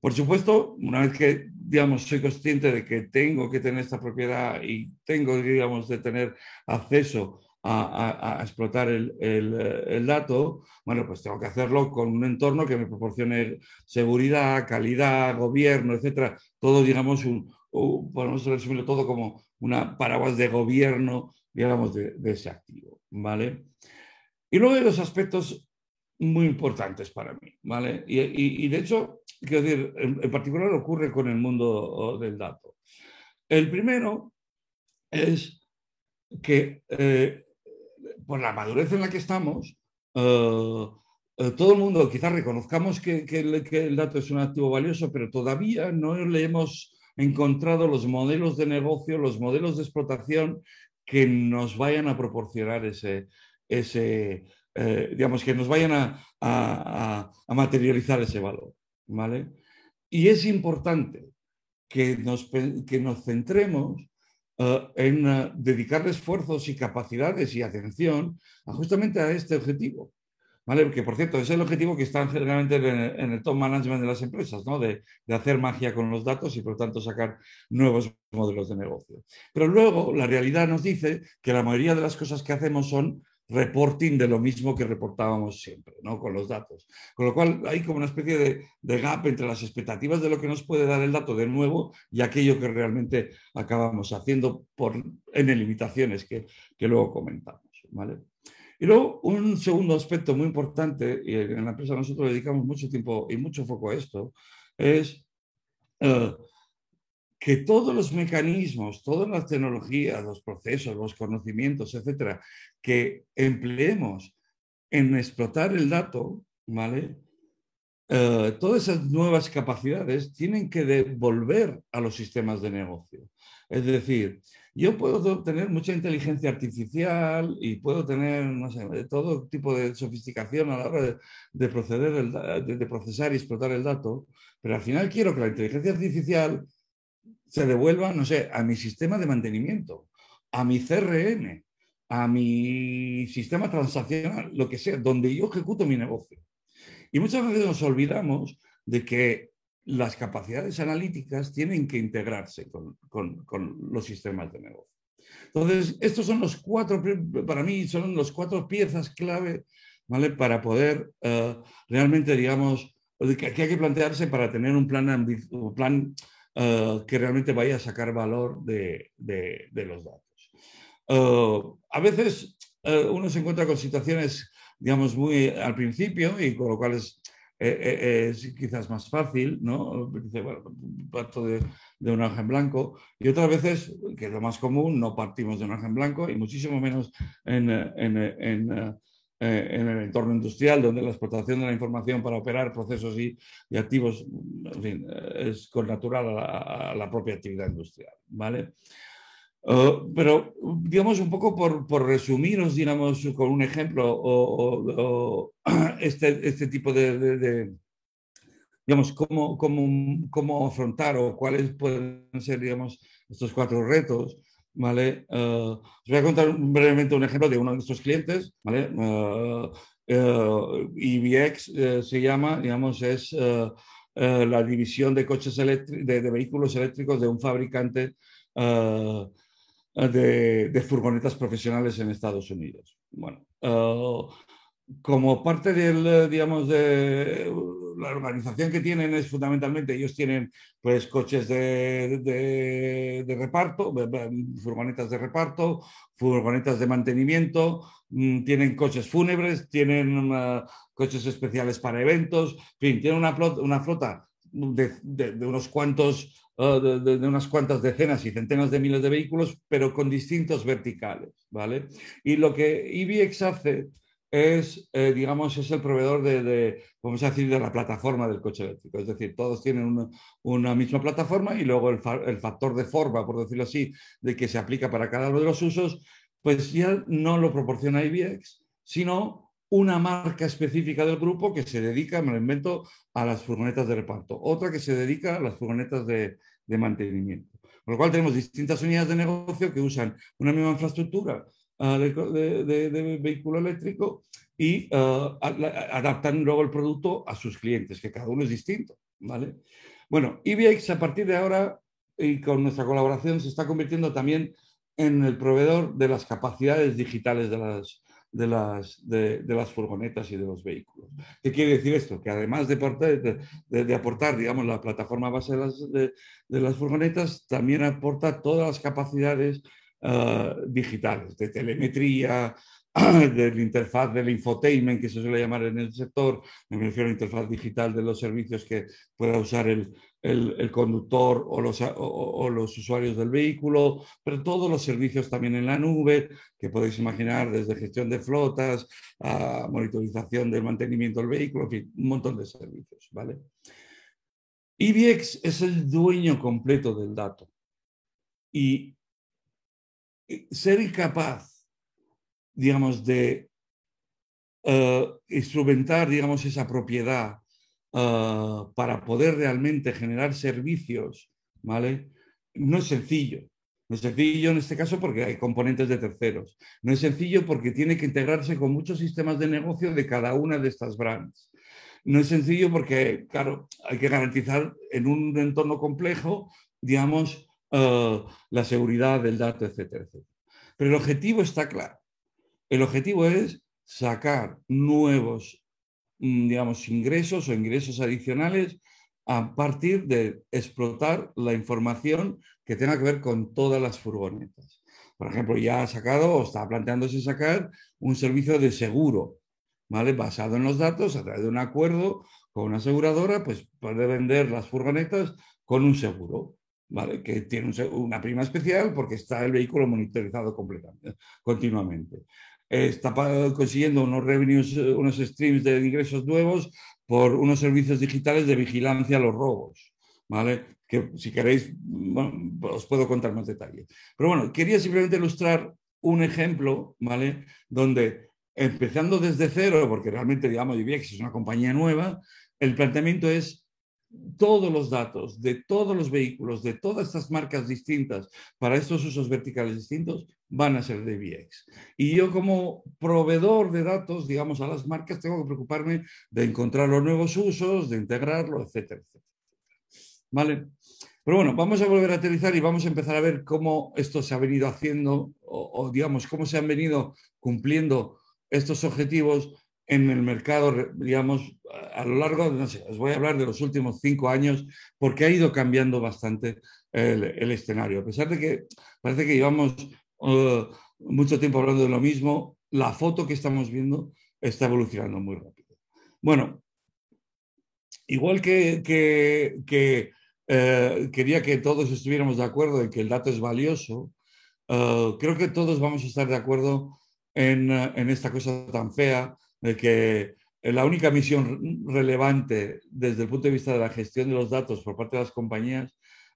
[0.00, 4.62] Por supuesto, una vez que, digamos, soy consciente de que tengo que tener esta propiedad
[4.62, 11.46] y tengo, digamos, de tener acceso a, explotar el, el, dato, bueno, pues tengo que
[11.46, 16.38] hacerlo con un entorno que me proporcione seguridad, calidad, gobierno, etcétera.
[16.58, 23.00] Todo, digamos, un, podemos resumirlo todo como una paraguas de gobierno, digamos, de, ese activo,
[23.10, 23.66] ¿vale?
[24.50, 25.66] Y luego hay dos aspectos
[26.18, 28.04] muy importantes para mí, ¿vale?
[28.06, 32.76] Y, de hecho, quiero decir, en, particular ocurre con el mundo del dato.
[33.48, 34.32] El primero
[35.10, 35.66] es
[36.42, 37.44] que eh,
[38.26, 39.76] por la madurez en la que estamos,
[40.14, 40.86] eh,
[41.36, 45.90] eh, todo el mundo quizás reconozcamos que, el, dato es un activo valioso, pero todavía
[45.90, 50.62] no le hemos encontrado los modelos de negocio, los modelos de explotación
[51.04, 53.28] que nos vayan a proporcionar ese,
[53.68, 58.74] ese digamos, que nos vayan a, materializar ese valor.
[59.06, 59.48] ¿vale?
[60.08, 61.30] Y es importante
[61.88, 62.50] que nos,
[62.86, 64.00] que nos centremos
[64.62, 70.12] eh, en uh, dedicarle esfuerzos y capacidades y atención justamente a este objetivo.
[70.70, 70.88] ¿Vale?
[70.92, 74.22] Que por cierto es el objetivo que está generalmente en el, top management de las
[74.22, 74.78] empresas, ¿no?
[74.78, 77.38] de, de, hacer magia con los datos y por tanto sacar
[77.70, 79.24] nuevos modelos de negocio.
[79.52, 83.24] Pero luego la realidad nos dice que la mayoría de las cosas que hacemos son
[83.48, 86.20] reporting de lo mismo que reportábamos siempre, ¿no?
[86.20, 86.86] Con los datos.
[87.16, 90.46] Con lo cual hay como una especie de, gap entre las expectativas de lo que
[90.46, 95.56] nos puede dar el dato de nuevo y aquello que realmente acabamos haciendo por N
[95.56, 96.46] limitaciones que,
[96.78, 98.18] que luego comentamos, ¿vale?
[98.80, 103.26] Y luego un segundo aspecto muy importante, y en la empresa nosotros dedicamos mucho tiempo
[103.28, 104.32] y mucho foco a esto,
[104.78, 105.22] es
[106.00, 106.34] eh,
[107.38, 112.40] que todos los mecanismos, todas las tecnologías, los procesos, los conocimientos, etcétera,
[112.80, 114.34] que empleemos
[114.90, 117.18] en explotar el dato, ¿vale?
[118.08, 123.28] Eh, todas esas nuevas capacidades tienen que devolver a los sistemas de negocio.
[123.68, 124.40] Es decir,
[124.74, 130.70] yo puedo tener mucha inteligencia artificial y puedo tener, no sé, todo tipo de sofisticación
[130.70, 131.18] a la hora
[131.52, 132.30] de, proceder,
[132.64, 134.26] de procesar y explotar el dato,
[134.60, 136.66] pero al final quiero que la inteligencia artificial
[137.48, 140.08] se devuelva, no sé, a mi sistema de mantenimiento,
[140.52, 141.64] a mi CRM,
[142.08, 146.38] a mi sistema transaccional, lo que sea, donde yo ejecuto mi negocio.
[147.12, 149.49] Y muchas veces nos olvidamos de que
[149.84, 152.96] las capacidades analíticas tienen que integrarse con,
[153.90, 154.90] los sistemas de negocio.
[155.46, 157.02] Entonces, estos son los cuatro,
[157.46, 159.64] para mí, son los cuatro piezas clave
[160.06, 160.30] ¿vale?
[160.30, 161.56] para poder eh,
[161.88, 166.14] realmente, digamos, que, hay que plantearse para tener un plan, un plan
[166.54, 170.50] eh, que realmente vaya a sacar valor de, los datos.
[171.08, 176.78] Eh, a veces uno se encuentra con situaciones, digamos, muy al principio y con lo
[176.78, 177.20] cual es,
[177.60, 180.06] quizás más fácil, ¿no?
[180.06, 180.62] Dice, bueno,
[181.10, 181.60] parto de,
[181.98, 185.58] de, un hoja en blanco y otras veces, que es lo más común, no partimos
[185.58, 187.12] de un hoja en blanco y muchísimo menos
[187.44, 188.96] en, en
[189.42, 193.38] eh, en el entorno industrial, donde la explotación de la información para operar procesos y,
[193.74, 194.26] activos,
[194.66, 198.12] en fin, eh, es connatural a, a, la propia actividad industrial.
[198.26, 198.74] ¿vale?
[199.62, 205.52] Eh, pero, digamos, un poco por, por, resumiros, digamos, con un ejemplo, o,
[206.00, 207.72] este, este, tipo de,
[208.86, 214.38] digamos, cómo, cómo, cómo, afrontar o cuáles pueden ser, digamos, estos cuatro retos,
[214.74, 215.26] ¿vale?
[215.28, 218.88] Uh, os voy a contar brevemente un ejemplo de uno de nuestros clientes, ¿vale?
[218.94, 219.70] Uh,
[220.08, 221.72] uh, EVX
[222.08, 223.36] se llama, digamos, es
[224.14, 228.16] la división de coches de, de, vehículos eléctricos de un fabricante
[229.94, 232.96] de, de, furgonetas profesionales en Estados Unidos.
[233.10, 233.44] Bueno,
[235.02, 237.52] como parte del, digamos, de
[238.00, 240.50] la organización que tienen es fundamentalmente, ellos tienen
[240.80, 242.18] pues coches de,
[243.26, 243.92] de, reparto,
[244.62, 245.82] furgonetas de reparto,
[246.16, 250.62] furgonetas de mantenimiento, mm, tienen coches fúnebres, tienen uh,
[250.94, 257.16] coches especiales para eventos, en fin, tienen una, una flota de, de, unos cuantos, de,
[257.26, 261.88] unas cuantas decenas y centenas de miles de vehículos, pero con distintos verticales, ¿vale?
[262.22, 263.88] Y lo que IBX hace
[264.30, 268.64] es, eh, digamos, es el proveedor de, vamos a decir, de la plataforma del coche
[268.64, 268.98] eléctrico.
[268.98, 270.10] Es decir, todos tienen
[270.42, 274.58] una, misma plataforma y luego el, factor de forma, por decirlo así, de que se
[274.58, 276.04] aplica para cada uno de los usos,
[276.42, 282.22] pues ya no lo proporciona IBX, sino una marca específica del grupo que se dedica,
[282.22, 286.06] me lo invento, a las furgonetas de reparto, otra que se dedica a las furgonetas
[286.06, 286.38] de,
[286.70, 287.58] de mantenimiento.
[287.84, 291.44] Con lo cual tenemos distintas unidades de negocio que usan una misma infraestructura
[291.78, 294.24] de, vehículo eléctrico
[294.56, 298.94] y uh, adaptan luego el producto a sus clientes, que cada uno es distinto.
[299.18, 299.56] ¿vale?
[300.08, 301.80] Bueno, IBX a partir de ahora
[302.16, 304.54] y con nuestra colaboración se está convirtiendo también
[304.96, 308.02] en el proveedor de las capacidades digitales de las,
[308.32, 311.10] de las, de, las furgonetas y de los vehículos.
[311.42, 312.20] ¿Qué quiere decir esto?
[312.22, 316.12] Que además de aportar, digamos, la plataforma base de las, de,
[316.48, 319.62] las furgonetas, también aporta todas las capacidades
[320.02, 322.56] Ah, digitales, de telemetría,
[323.36, 327.12] del interfaz del infotainment que se suele llamar en el sector, me refiero a la
[327.12, 332.76] interfaz digital de los servicios que pueda usar el, el, conductor o los, o, los,
[332.76, 337.76] usuarios del vehículo, pero todos los servicios también en la nube, que podéis imaginar desde
[337.76, 338.88] gestión de flotas
[339.20, 343.38] a monitorización del mantenimiento del vehículo, en fin, un montón de servicios, ¿vale?
[344.78, 347.48] IBX es el dueño completo del dato
[348.52, 348.96] y
[350.50, 351.59] ser incapaz
[352.60, 353.48] digamos, de
[354.64, 357.38] uh, instrumentar, digamos, esa propiedad
[357.92, 362.10] uh, para poder realmente generar servicios, ¿vale?
[362.54, 363.40] No es sencillo.
[363.88, 366.58] No es sencillo en este caso porque hay componentes de terceros.
[366.82, 370.58] No es sencillo porque tiene que integrarse con muchos sistemas de negocio de cada una
[370.58, 371.50] de estas brands.
[372.04, 378.64] No es sencillo porque, claro, hay que garantizar en un entorno complejo, digamos, uh, la
[378.64, 380.26] seguridad del dato, etcétera, etcétera.
[380.76, 381.99] Pero el objetivo está claro.
[382.70, 385.60] El objetivo es sacar nuevos,
[386.20, 388.78] mm, digamos, ingresos o ingresos adicionales
[389.26, 394.84] a partir de explotar la información que tenga que ver con todas las furgonetas.
[395.16, 399.38] Por ejemplo, ya ha sacado o está planteándose sacar un servicio de seguro,
[399.88, 400.12] ¿vale?
[400.12, 404.48] Basado en los datos, a través de un acuerdo con una aseguradora, pues puede vender
[404.48, 406.54] las furgonetas con un seguro,
[406.88, 407.22] ¿vale?
[407.24, 412.24] Que tiene una prima especial porque está el vehículo monitorizado completamente, continuamente
[412.70, 413.12] está
[413.52, 416.70] consiguiendo unos revenues, unos streams de ingresos nuevos
[417.04, 419.92] por unos servicios digitales de vigilancia a los robos,
[420.28, 420.78] ¿vale?
[420.86, 421.74] Que si queréis
[422.62, 423.88] os puedo contar más detalles.
[424.16, 427.44] Pero bueno, quería simplemente ilustrar un ejemplo, ¿vale?
[427.68, 432.20] Donde empezando desde cero, porque realmente, digamos, IBX es una compañía nueva,
[432.60, 433.59] el planteamiento es
[434.36, 439.28] todos los datos de todos los vehículos, de todas estas marcas distintas, para estos usos
[439.28, 441.66] verticales distintos, van a ser de IBX.
[441.96, 446.88] Y yo como proveedor de datos, digamos, a las marcas, tengo que preocuparme de encontrar
[446.88, 449.24] los nuevos usos, de integrarlo, etcétera, etcétera.
[450.32, 450.66] ¿Vale?
[451.24, 454.22] Pero bueno, vamos a volver a aterrizar y vamos a empezar a ver cómo esto
[454.22, 458.18] se ha venido haciendo o digamos, cómo se han venido cumpliendo
[458.48, 459.54] estos objetivos
[459.90, 461.52] en el mercado, digamos,
[461.94, 464.64] a lo largo, no sé, os voy a hablar de los últimos cinco años,
[464.98, 466.60] porque ha ido cambiando bastante
[466.92, 467.98] el, escenario.
[467.98, 468.64] A pesar de que
[469.00, 469.74] parece que llevamos
[470.18, 470.66] uh,
[471.00, 475.76] mucho tiempo hablando de lo mismo, la foto que estamos viendo está evolucionando muy rápido.
[476.22, 476.62] Bueno,
[478.06, 478.84] igual que,
[480.46, 484.12] eh, quería que todos estuviéramos de acuerdo en que el dato es valioso,
[484.68, 486.96] uh, creo que todos vamos a estar de acuerdo
[487.34, 493.48] en, en esta cosa tan fea de que la única misión relevante desde el punto
[493.48, 495.94] de vista de la gestión de los datos por parte de las compañías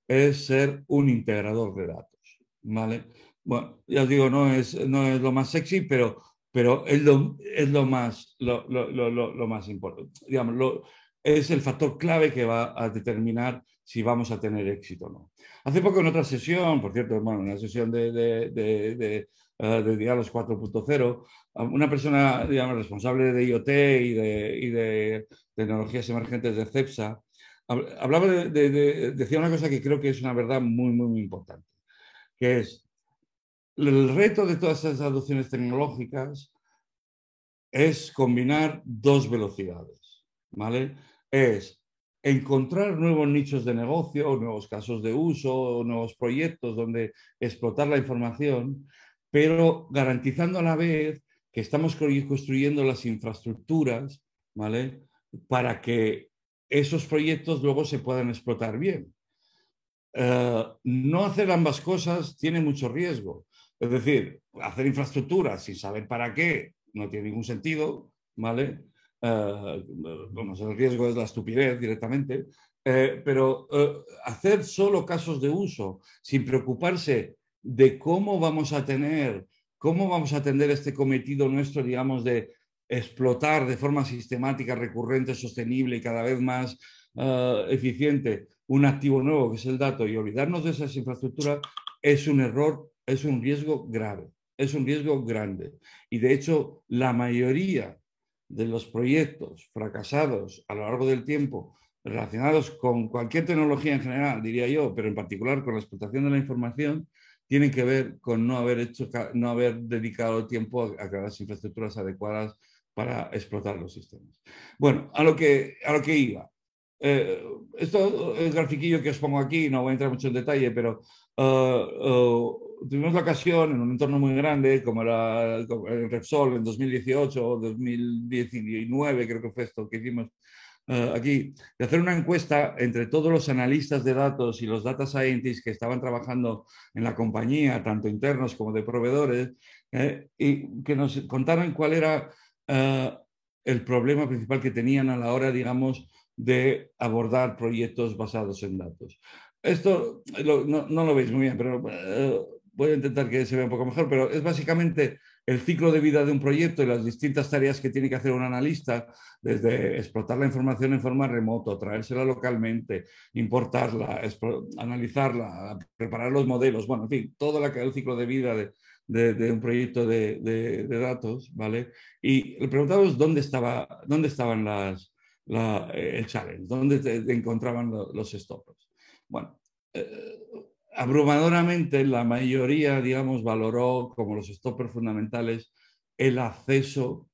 [0.09, 2.15] es ser un integrador de datos.
[2.63, 3.05] ¿vale?
[3.45, 7.37] Bueno, ya os digo, no es, no es lo más sexy, pero, pero es, lo,
[7.39, 10.21] es lo, más, lo, lo, lo más importante.
[10.27, 10.83] Digamos,
[11.23, 15.31] es el factor clave que va a determinar si vamos a tener éxito o no.
[15.65, 20.33] Hace poco en otra sesión, por cierto, en una sesión de, de, de, de, Diálogos
[20.33, 27.21] 4.0, una persona digamos, responsable de IoT y de, y de tecnologías emergentes de CEPSA,
[27.69, 31.67] hablaba de, decía una cosa que creo que es una verdad muy, muy, muy importante,
[32.37, 32.85] que es
[33.77, 36.53] el reto de todas esas adopciones tecnológicas
[37.73, 40.97] es combinar dos velocidades, ¿vale?
[41.31, 41.83] Es
[42.23, 48.89] encontrar nuevos nichos de negocio, nuevos casos de uso, nuevos proyectos donde explotar la información,
[49.35, 51.21] pero garantizando a la vez
[51.51, 54.23] que estamos construyendo las infraestructuras,
[54.55, 55.09] ¿vale?
[55.49, 56.29] Para que
[56.71, 59.13] esos proyectos luego se puedan explotar bien.
[60.13, 63.47] Eh, no hacer ambas cosas tiene mucho riesgo.
[63.81, 68.85] Es decir, hacer infraestructuras sin saber para qué no tiene ningún sentido, ¿vale?
[69.21, 69.85] Eh,
[70.61, 72.47] el riesgo es la estupidez directamente,
[72.85, 73.67] eh, pero
[74.27, 79.49] hacer solo casos de uso sin preocuparse de cómo vamos a tener
[79.85, 82.55] ¿Cómo vamos a atender este cometido nuestro, digamos, de
[82.89, 86.79] explotar de forma sistemática, recurrente, sostenible y cada vez más
[87.17, 91.59] uh, eficiente un activo nuevo que es el dato y olvidarnos de esas infraestructuras
[92.01, 95.75] es un error, es un riesgo grave, es un riesgo grande.
[96.09, 97.99] Y de hecho, la mayoría
[98.49, 104.43] de los proyectos fracasados a lo largo del tiempo relacionados con cualquier tecnología en general,
[104.43, 107.07] diría yo, pero en particular con la explotación de la información,
[107.55, 111.97] tienen que ver con no haber, hecho, no haber dedicado tiempo a, crear las infraestructuras
[111.97, 112.59] adecuadas
[112.93, 114.43] para explotar los sistemas.
[114.77, 116.51] Bueno, a lo que, a lo que iba.
[116.99, 117.45] eh,
[117.79, 121.03] esto es grafiquillo que os pongo aquí, no voy a entrar mucho en detalle, pero
[122.91, 127.61] tuvimos la ocasión en un entorno muy grande, como era el Repsol en 2018 o
[127.61, 130.27] 2019, creo que fue esto que hicimos
[130.87, 135.63] aquí, de hacer una encuesta entre todos los analistas de datos y los data scientists
[135.63, 139.53] que estaban trabajando en la compañía, tanto internos como de proveedores,
[140.37, 142.31] y que nos contaran cuál era
[143.65, 149.19] el problema principal que tenían a la hora, digamos, de abordar proyectos basados en datos.
[149.63, 152.41] Esto no, lo veis muy bien, pero eh,
[152.73, 156.01] voy a intentar que se vea un poco mejor, pero es básicamente el ciclo de
[156.01, 159.07] vida de un proyecto y las distintas tareas que tiene que hacer un analista,
[159.43, 164.23] desde explotar la información en forma remoto, traérsela localmente, importarla,
[164.79, 168.55] analizarla, preparar los modelos, bueno, en fin, todo el ciclo de vida
[169.07, 171.91] de, un proyecto de, datos, ¿vale?
[172.23, 175.13] Y le preguntamos dónde, estaba, dónde estaban las,
[175.47, 178.89] el challenge, dónde encontraban los stoppers.
[179.29, 179.59] Bueno,
[179.93, 180.39] eh,
[180.95, 185.73] abrumadoramente la mayoría, digamos, valoró como los stoppers fundamentales
[186.17, 187.29] el acceso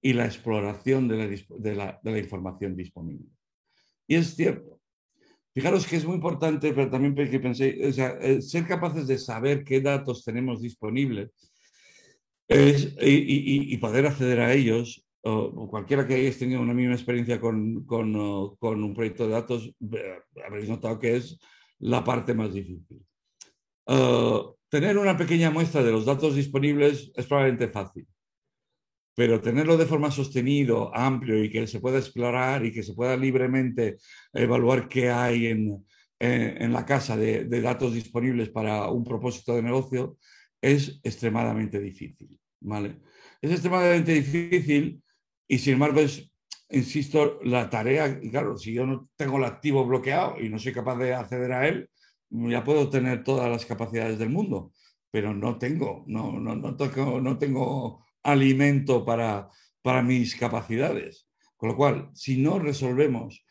[0.00, 3.28] y la exploración de la, información disponible.
[4.08, 4.80] Y es cierto.
[5.54, 9.80] Fijaros que es muy importante, pero también que pensé, eh, ser capaces de saber qué
[9.80, 11.30] datos tenemos disponibles
[12.48, 18.14] y, poder acceder a ellos, o, cualquiera que hayáis tenido una misma experiencia con, con
[18.16, 19.70] un proyecto de datos,
[20.44, 21.38] habréis notado que es
[21.82, 23.04] la parte más difícil.
[23.86, 28.06] Eh, tener una pequeña muestra de los datos disponibles es probablemente fácil,
[29.14, 33.16] pero tenerlo de forma sostenido, amplio y que se pueda explorar y que se pueda
[33.16, 33.98] libremente
[34.32, 35.84] evaluar qué hay en,
[36.72, 40.16] la casa de, datos disponibles para un propósito de negocio
[40.60, 42.38] es extremadamente difícil.
[42.60, 43.00] ¿vale?
[43.40, 45.02] Es extremadamente difícil
[45.48, 46.31] y sin embargo es
[46.72, 50.72] insisto, la tarea, y claro, si yo no tengo el activo bloqueado y no soy
[50.72, 51.88] capaz de acceder a él,
[52.30, 54.72] ya puedo tener todas las capacidades del mundo,
[55.10, 59.48] pero no tengo, no, no, no tengo, no tengo alimento para,
[59.82, 61.28] para mis capacidades.
[61.56, 63.44] Con lo cual, si no resolvemos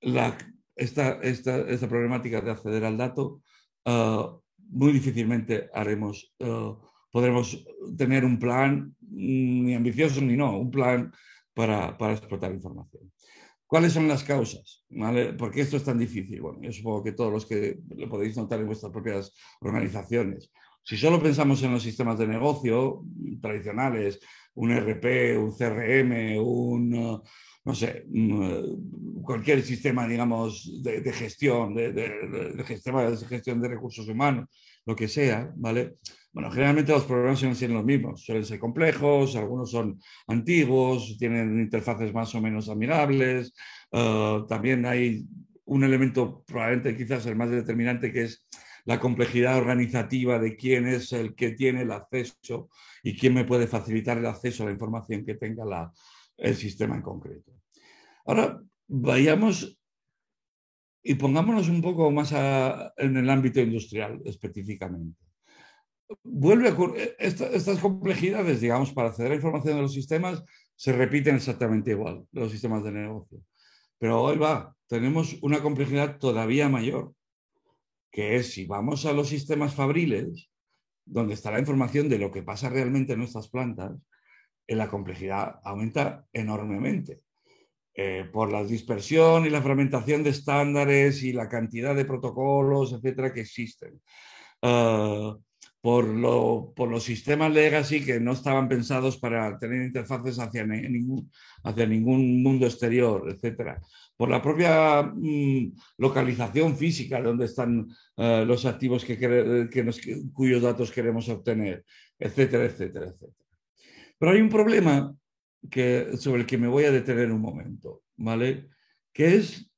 [0.00, 0.36] la,
[0.74, 3.42] esta, esta, esta, problemática de acceder al dato,
[3.84, 4.34] ah,
[4.70, 6.74] muy difícilmente haremos, ah,
[7.10, 7.64] podremos
[7.96, 11.12] tener un plan mm, ni ambicioso ni no, un plan
[11.54, 13.12] para, explotar información.
[13.66, 14.84] ¿Cuáles son las causas?
[15.38, 16.40] ¿Por qué esto es tan difícil?
[16.42, 20.50] Bueno, yo supongo que todos los que lo podéis notar en vuestras propias organizaciones.
[20.84, 23.04] Si solo pensamos en los sistemas de negocio
[23.40, 24.20] tradicionales,
[24.54, 27.22] un RP, un CRM, un,
[27.64, 28.04] no sé,
[29.22, 34.48] cualquier sistema, digamos, de, gestión, de, de, gestión de recursos humanos,
[34.84, 35.96] lo que sea, ¿vale?
[36.32, 41.60] Bueno, generalmente los programas suelen ser los mismos, suelen ser complejos, algunos son antiguos, tienen
[41.60, 43.52] interfaces más o menos amigables,
[43.90, 45.26] eh, también hay
[45.66, 48.48] un elemento probablemente quizás el más determinante que es
[48.86, 52.70] la complejidad organizativa de quién es el que tiene el acceso
[53.02, 55.92] y quién me puede facilitar el acceso a la información que tenga la,
[56.38, 57.52] el sistema en concreto.
[58.24, 59.78] Ahora, vayamos
[61.02, 65.31] y pongámonos un poco más en el ámbito industrial específicamente
[66.22, 70.42] vuelve a ocurrir, estas complejidades, digamos, para acceder a información de los sistemas
[70.76, 73.40] se repiten exactamente igual, los sistemas de negocio.
[73.98, 77.14] Pero hoy va, tenemos una complejidad todavía mayor,
[78.10, 80.50] que es si vamos a los sistemas fabriles,
[81.04, 83.92] donde está la información de lo que pasa realmente en nuestras plantas,
[84.66, 87.20] eh, la complejidad aumenta enormemente.
[87.94, 93.34] Eh, por la dispersión y la fragmentación de estándares y la cantidad de protocolos, etcétera,
[93.34, 94.00] que existen.
[94.62, 95.36] Ah,
[95.82, 101.28] por, los sistemas legacy que no estaban pensados para tener interfaces hacia, ningún,
[101.64, 103.80] hacia ningún mundo exterior, etc.
[104.16, 109.68] Por la propia mm, localización física donde están eh, los activos que,
[110.32, 111.84] cuyos datos queremos obtener,
[112.16, 113.48] etcétera, etcétera, etcétera.
[114.16, 115.12] Pero hay un problema
[115.68, 118.68] que, sobre el que me voy a detener un momento, ¿vale?
[119.12, 119.68] Que es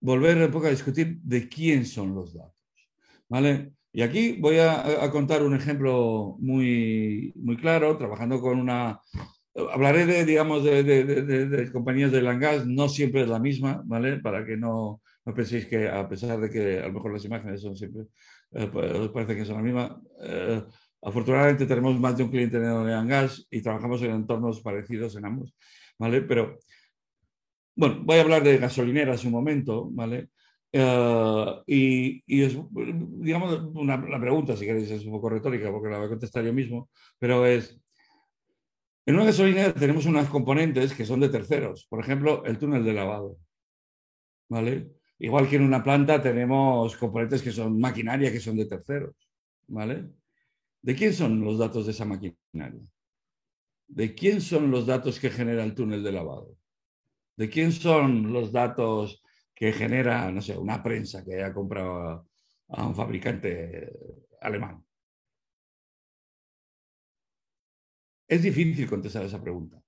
[0.00, 2.90] volver un poco a discutir de quién son los datos,
[3.28, 3.75] ¿vale?
[3.96, 9.00] Y aquí voy a, contar un ejemplo muy, muy claro, trabajando con una...
[9.72, 14.20] Hablaré de, digamos, de, compañías de Langas, no siempre es la misma, ¿vale?
[14.20, 17.62] Para que no, no, penséis que, a pesar de que a lo mejor las imágenes
[17.62, 18.02] son siempre,
[18.52, 20.62] eh, pues, parece que son la misma, eh,
[21.00, 25.54] afortunadamente tenemos más de un cliente de Langas y trabajamos en entornos parecidos en ambos,
[25.98, 26.20] ¿vale?
[26.20, 26.58] Pero,
[27.74, 30.28] bueno, voy a hablar de gasolineras un momento, ¿vale?
[30.78, 35.96] Eh, y, es, digamos, una, la pregunta, si queréis, es un poco retórica porque la
[35.96, 37.80] voy a contestar yo mismo, pero es,
[39.06, 42.92] en una gasolinera tenemos unas componentes que son de terceros, por ejemplo, el túnel de
[42.92, 43.38] lavado.
[44.48, 44.90] ¿vale?
[45.18, 49.14] Igual que en una planta tenemos componentes que son maquinaria, que son de terceros,
[49.68, 50.10] ¿vale?
[50.82, 52.82] ¿De quién son los datos de esa maquinaria?
[53.88, 56.54] ¿De quién son los datos que genera el túnel de lavado?
[57.36, 59.22] ¿De quién son los datos
[59.56, 62.28] que genera, no sé, una prensa que haya comprado
[62.68, 63.90] a un fabricante
[64.40, 64.84] alemán?
[68.28, 69.82] Es difícil contestar esa pregunta.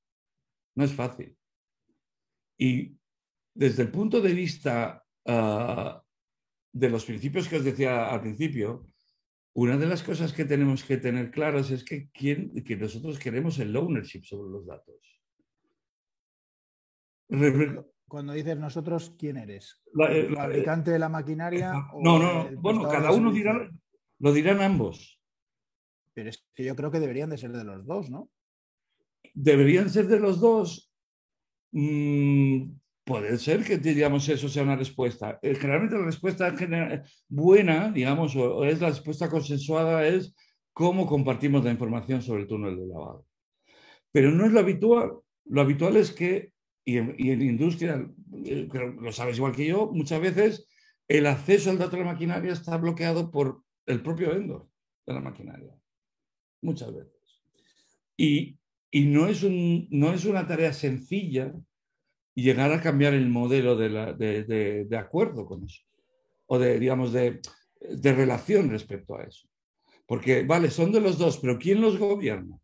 [0.75, 1.37] No es fácil.
[2.57, 2.97] Y
[3.53, 6.03] desde el punto de vista ah,
[6.73, 8.87] de los principios que os decía al principio,
[9.55, 13.77] una de las cosas que tenemos que tener claras es que, que nosotros queremos el
[13.77, 15.21] ownership sobre los datos.
[18.09, 19.83] Cuando dices nosotros, ¿quién eres?
[19.95, 21.73] ¿El eh, fabricante de la maquinaria?
[22.03, 23.71] no, no, bueno, cada uno dirá,
[24.19, 25.21] lo dirán ambos.
[26.15, 28.31] Pero es que yo creo que deberían de ser de los dos, ¿no?
[29.35, 30.91] Deberían ser de los dos.
[31.73, 32.73] Mm,
[33.05, 35.39] puede ser que digamos eso sea una respuesta.
[35.43, 36.55] Eh, generalmente la respuesta
[37.29, 40.35] buena, digamos, o, es la respuesta consensuada es
[40.73, 43.25] cómo compartimos la información sobre el túnel de lavado.
[44.13, 45.13] Pero no es lo habitual.
[45.45, 46.53] Lo habitual es que,
[46.89, 48.11] y en, y en industria,
[48.47, 48.67] eh,
[48.99, 50.67] lo sabes igual que yo, muchas veces
[51.07, 54.67] el acceso al dato de la maquinaria está bloqueado por el propio vendor
[55.05, 55.77] de la maquinaria.
[56.63, 57.43] Muchas veces.
[58.17, 58.59] Y,
[58.91, 61.53] y no, es un, no es una tarea sencilla
[62.35, 65.83] llegar a cambiar el modelo de, acuerdo con eso,
[66.47, 67.43] o de, digamos, de,
[68.03, 69.47] relación respecto a eso.
[70.07, 72.59] Porque, vale, son de los dos, pero ¿quién los gobierna?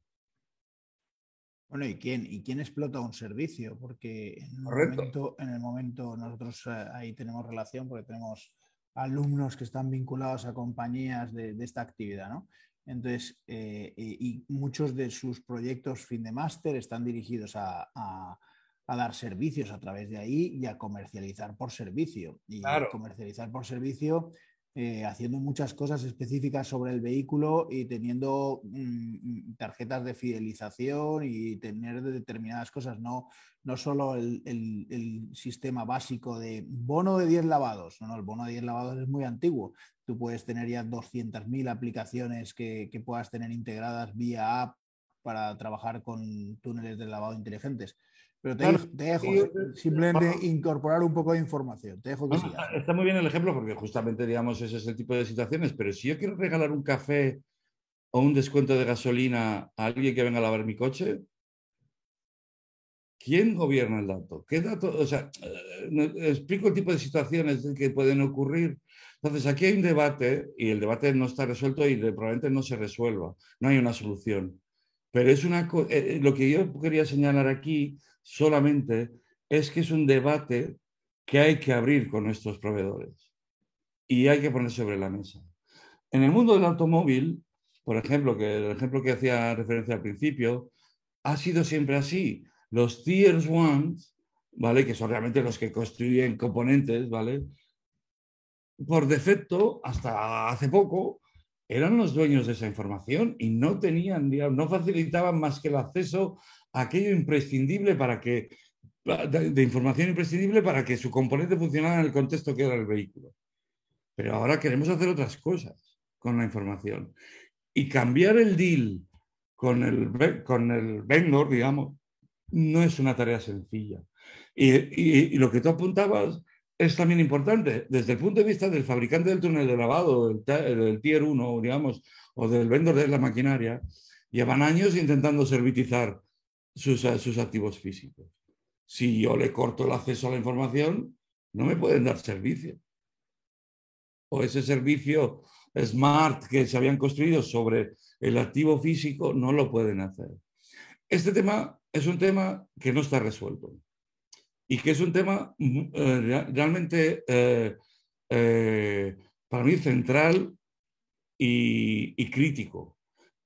[1.75, 3.77] Bueno, ¿y quién, ¿y quién explota un servicio?
[3.77, 8.53] Porque en el, momento, en el momento, nosotros eh, ahí tenemos relación porque tenemos
[8.95, 12.47] alumnos que están vinculados a compañías de, esta actividad, ¿no?
[12.87, 18.39] Entonces, eh, y, muchos de sus proyectos fin de máster están dirigidos a
[18.87, 22.41] a dar servicios a través de ahí y a comercializar por servicio.
[22.47, 24.33] Y comercializar por servicio
[24.77, 31.23] eh, haciendo muchas cosas específicas sobre el vehículo y teniendo mm, mm, tarjetas de fidelización
[31.23, 33.29] y tener determinadas cosas, no,
[33.63, 38.65] no solo el, sistema básico de bono de 10 lavados, no, el bono de 10
[38.65, 39.75] lavados es muy antiguo.
[40.05, 44.77] Tú puedes tener ya 200.000 aplicaciones que, que puedas tener integradas vía app
[45.23, 47.97] para trabajar con túneles de lavado inteligentes.
[48.45, 49.25] Pero te, dejo,
[49.73, 52.03] simplemente incorporar un poco de información.
[52.03, 52.37] Te dejo que
[52.77, 55.73] Está muy bien el ejemplo porque justamente, digamos, ese es el tipo de situaciones.
[55.73, 57.41] Pero si yo quiero regalar un café
[58.11, 61.23] o un descuento de gasolina a alguien que venga a lavar mi coche,
[63.19, 64.45] ¿quién gobierna el dato?
[64.47, 64.95] ¿Qué dato?
[64.95, 68.77] O sea, eh, explico el tipo de situaciones que pueden ocurrir.
[69.23, 72.77] Entonces, aquí hay un debate y el debate no está resuelto y probablemente no se
[72.77, 73.35] resuelva.
[73.59, 74.61] No hay una solución.
[75.13, 79.13] Pero es una eh, lo que yo quería señalar aquí solamente
[79.49, 80.79] es que es un debate
[81.25, 83.31] que hay que abrir con nuestros proveedores
[84.09, 85.41] y hay que poner sobre la mesa.
[86.11, 87.45] En el mundo del automóvil,
[87.85, 90.71] por ejemplo, que el ejemplo que hacía referencia al principio,
[91.23, 92.45] ha sido siempre así.
[92.71, 94.17] Los tiers ones,
[94.53, 94.87] ¿vale?
[94.87, 97.45] Que son realmente los que construyen componentes, ¿vale?
[98.87, 101.21] Por defecto, hasta hace poco,
[101.69, 106.39] eran los dueños de esa información y no tenían, no facilitaban más que el acceso
[106.75, 108.51] aquello imprescindible para que,
[109.05, 113.33] de, información imprescindible para que su componente funcionara en el contexto que era el vehículo.
[114.15, 117.15] Pero ahora queremos hacer otras cosas con la información.
[117.73, 119.01] Y cambiar el deal
[119.55, 121.97] con el, con el vendor, digamos,
[122.51, 124.01] no es una tarea sencilla.
[124.55, 126.41] Y, lo que tú apuntabas
[126.79, 127.87] es también importante.
[127.89, 131.61] Desde el punto de vista del fabricante del túnel de lavado, del, del Tier 1,
[131.61, 132.03] digamos,
[132.35, 133.81] o del vendor de la maquinaria,
[134.31, 136.21] llevan años intentando servitizar
[136.75, 137.05] sus,
[137.39, 138.27] activos físicos.
[138.87, 141.17] Si yo le corto el acceso a la información,
[141.53, 142.79] no me pueden dar servicio.
[144.31, 145.43] O ese servicio
[145.77, 150.29] smart que se habían construido sobre el activo físico no lo pueden hacer.
[151.09, 153.73] Este tema es un tema que no está resuelto
[154.67, 157.77] y que es un tema mm, eh, realmente eh,
[158.29, 159.17] eh,
[159.49, 160.57] para mí central
[161.37, 162.94] y crítico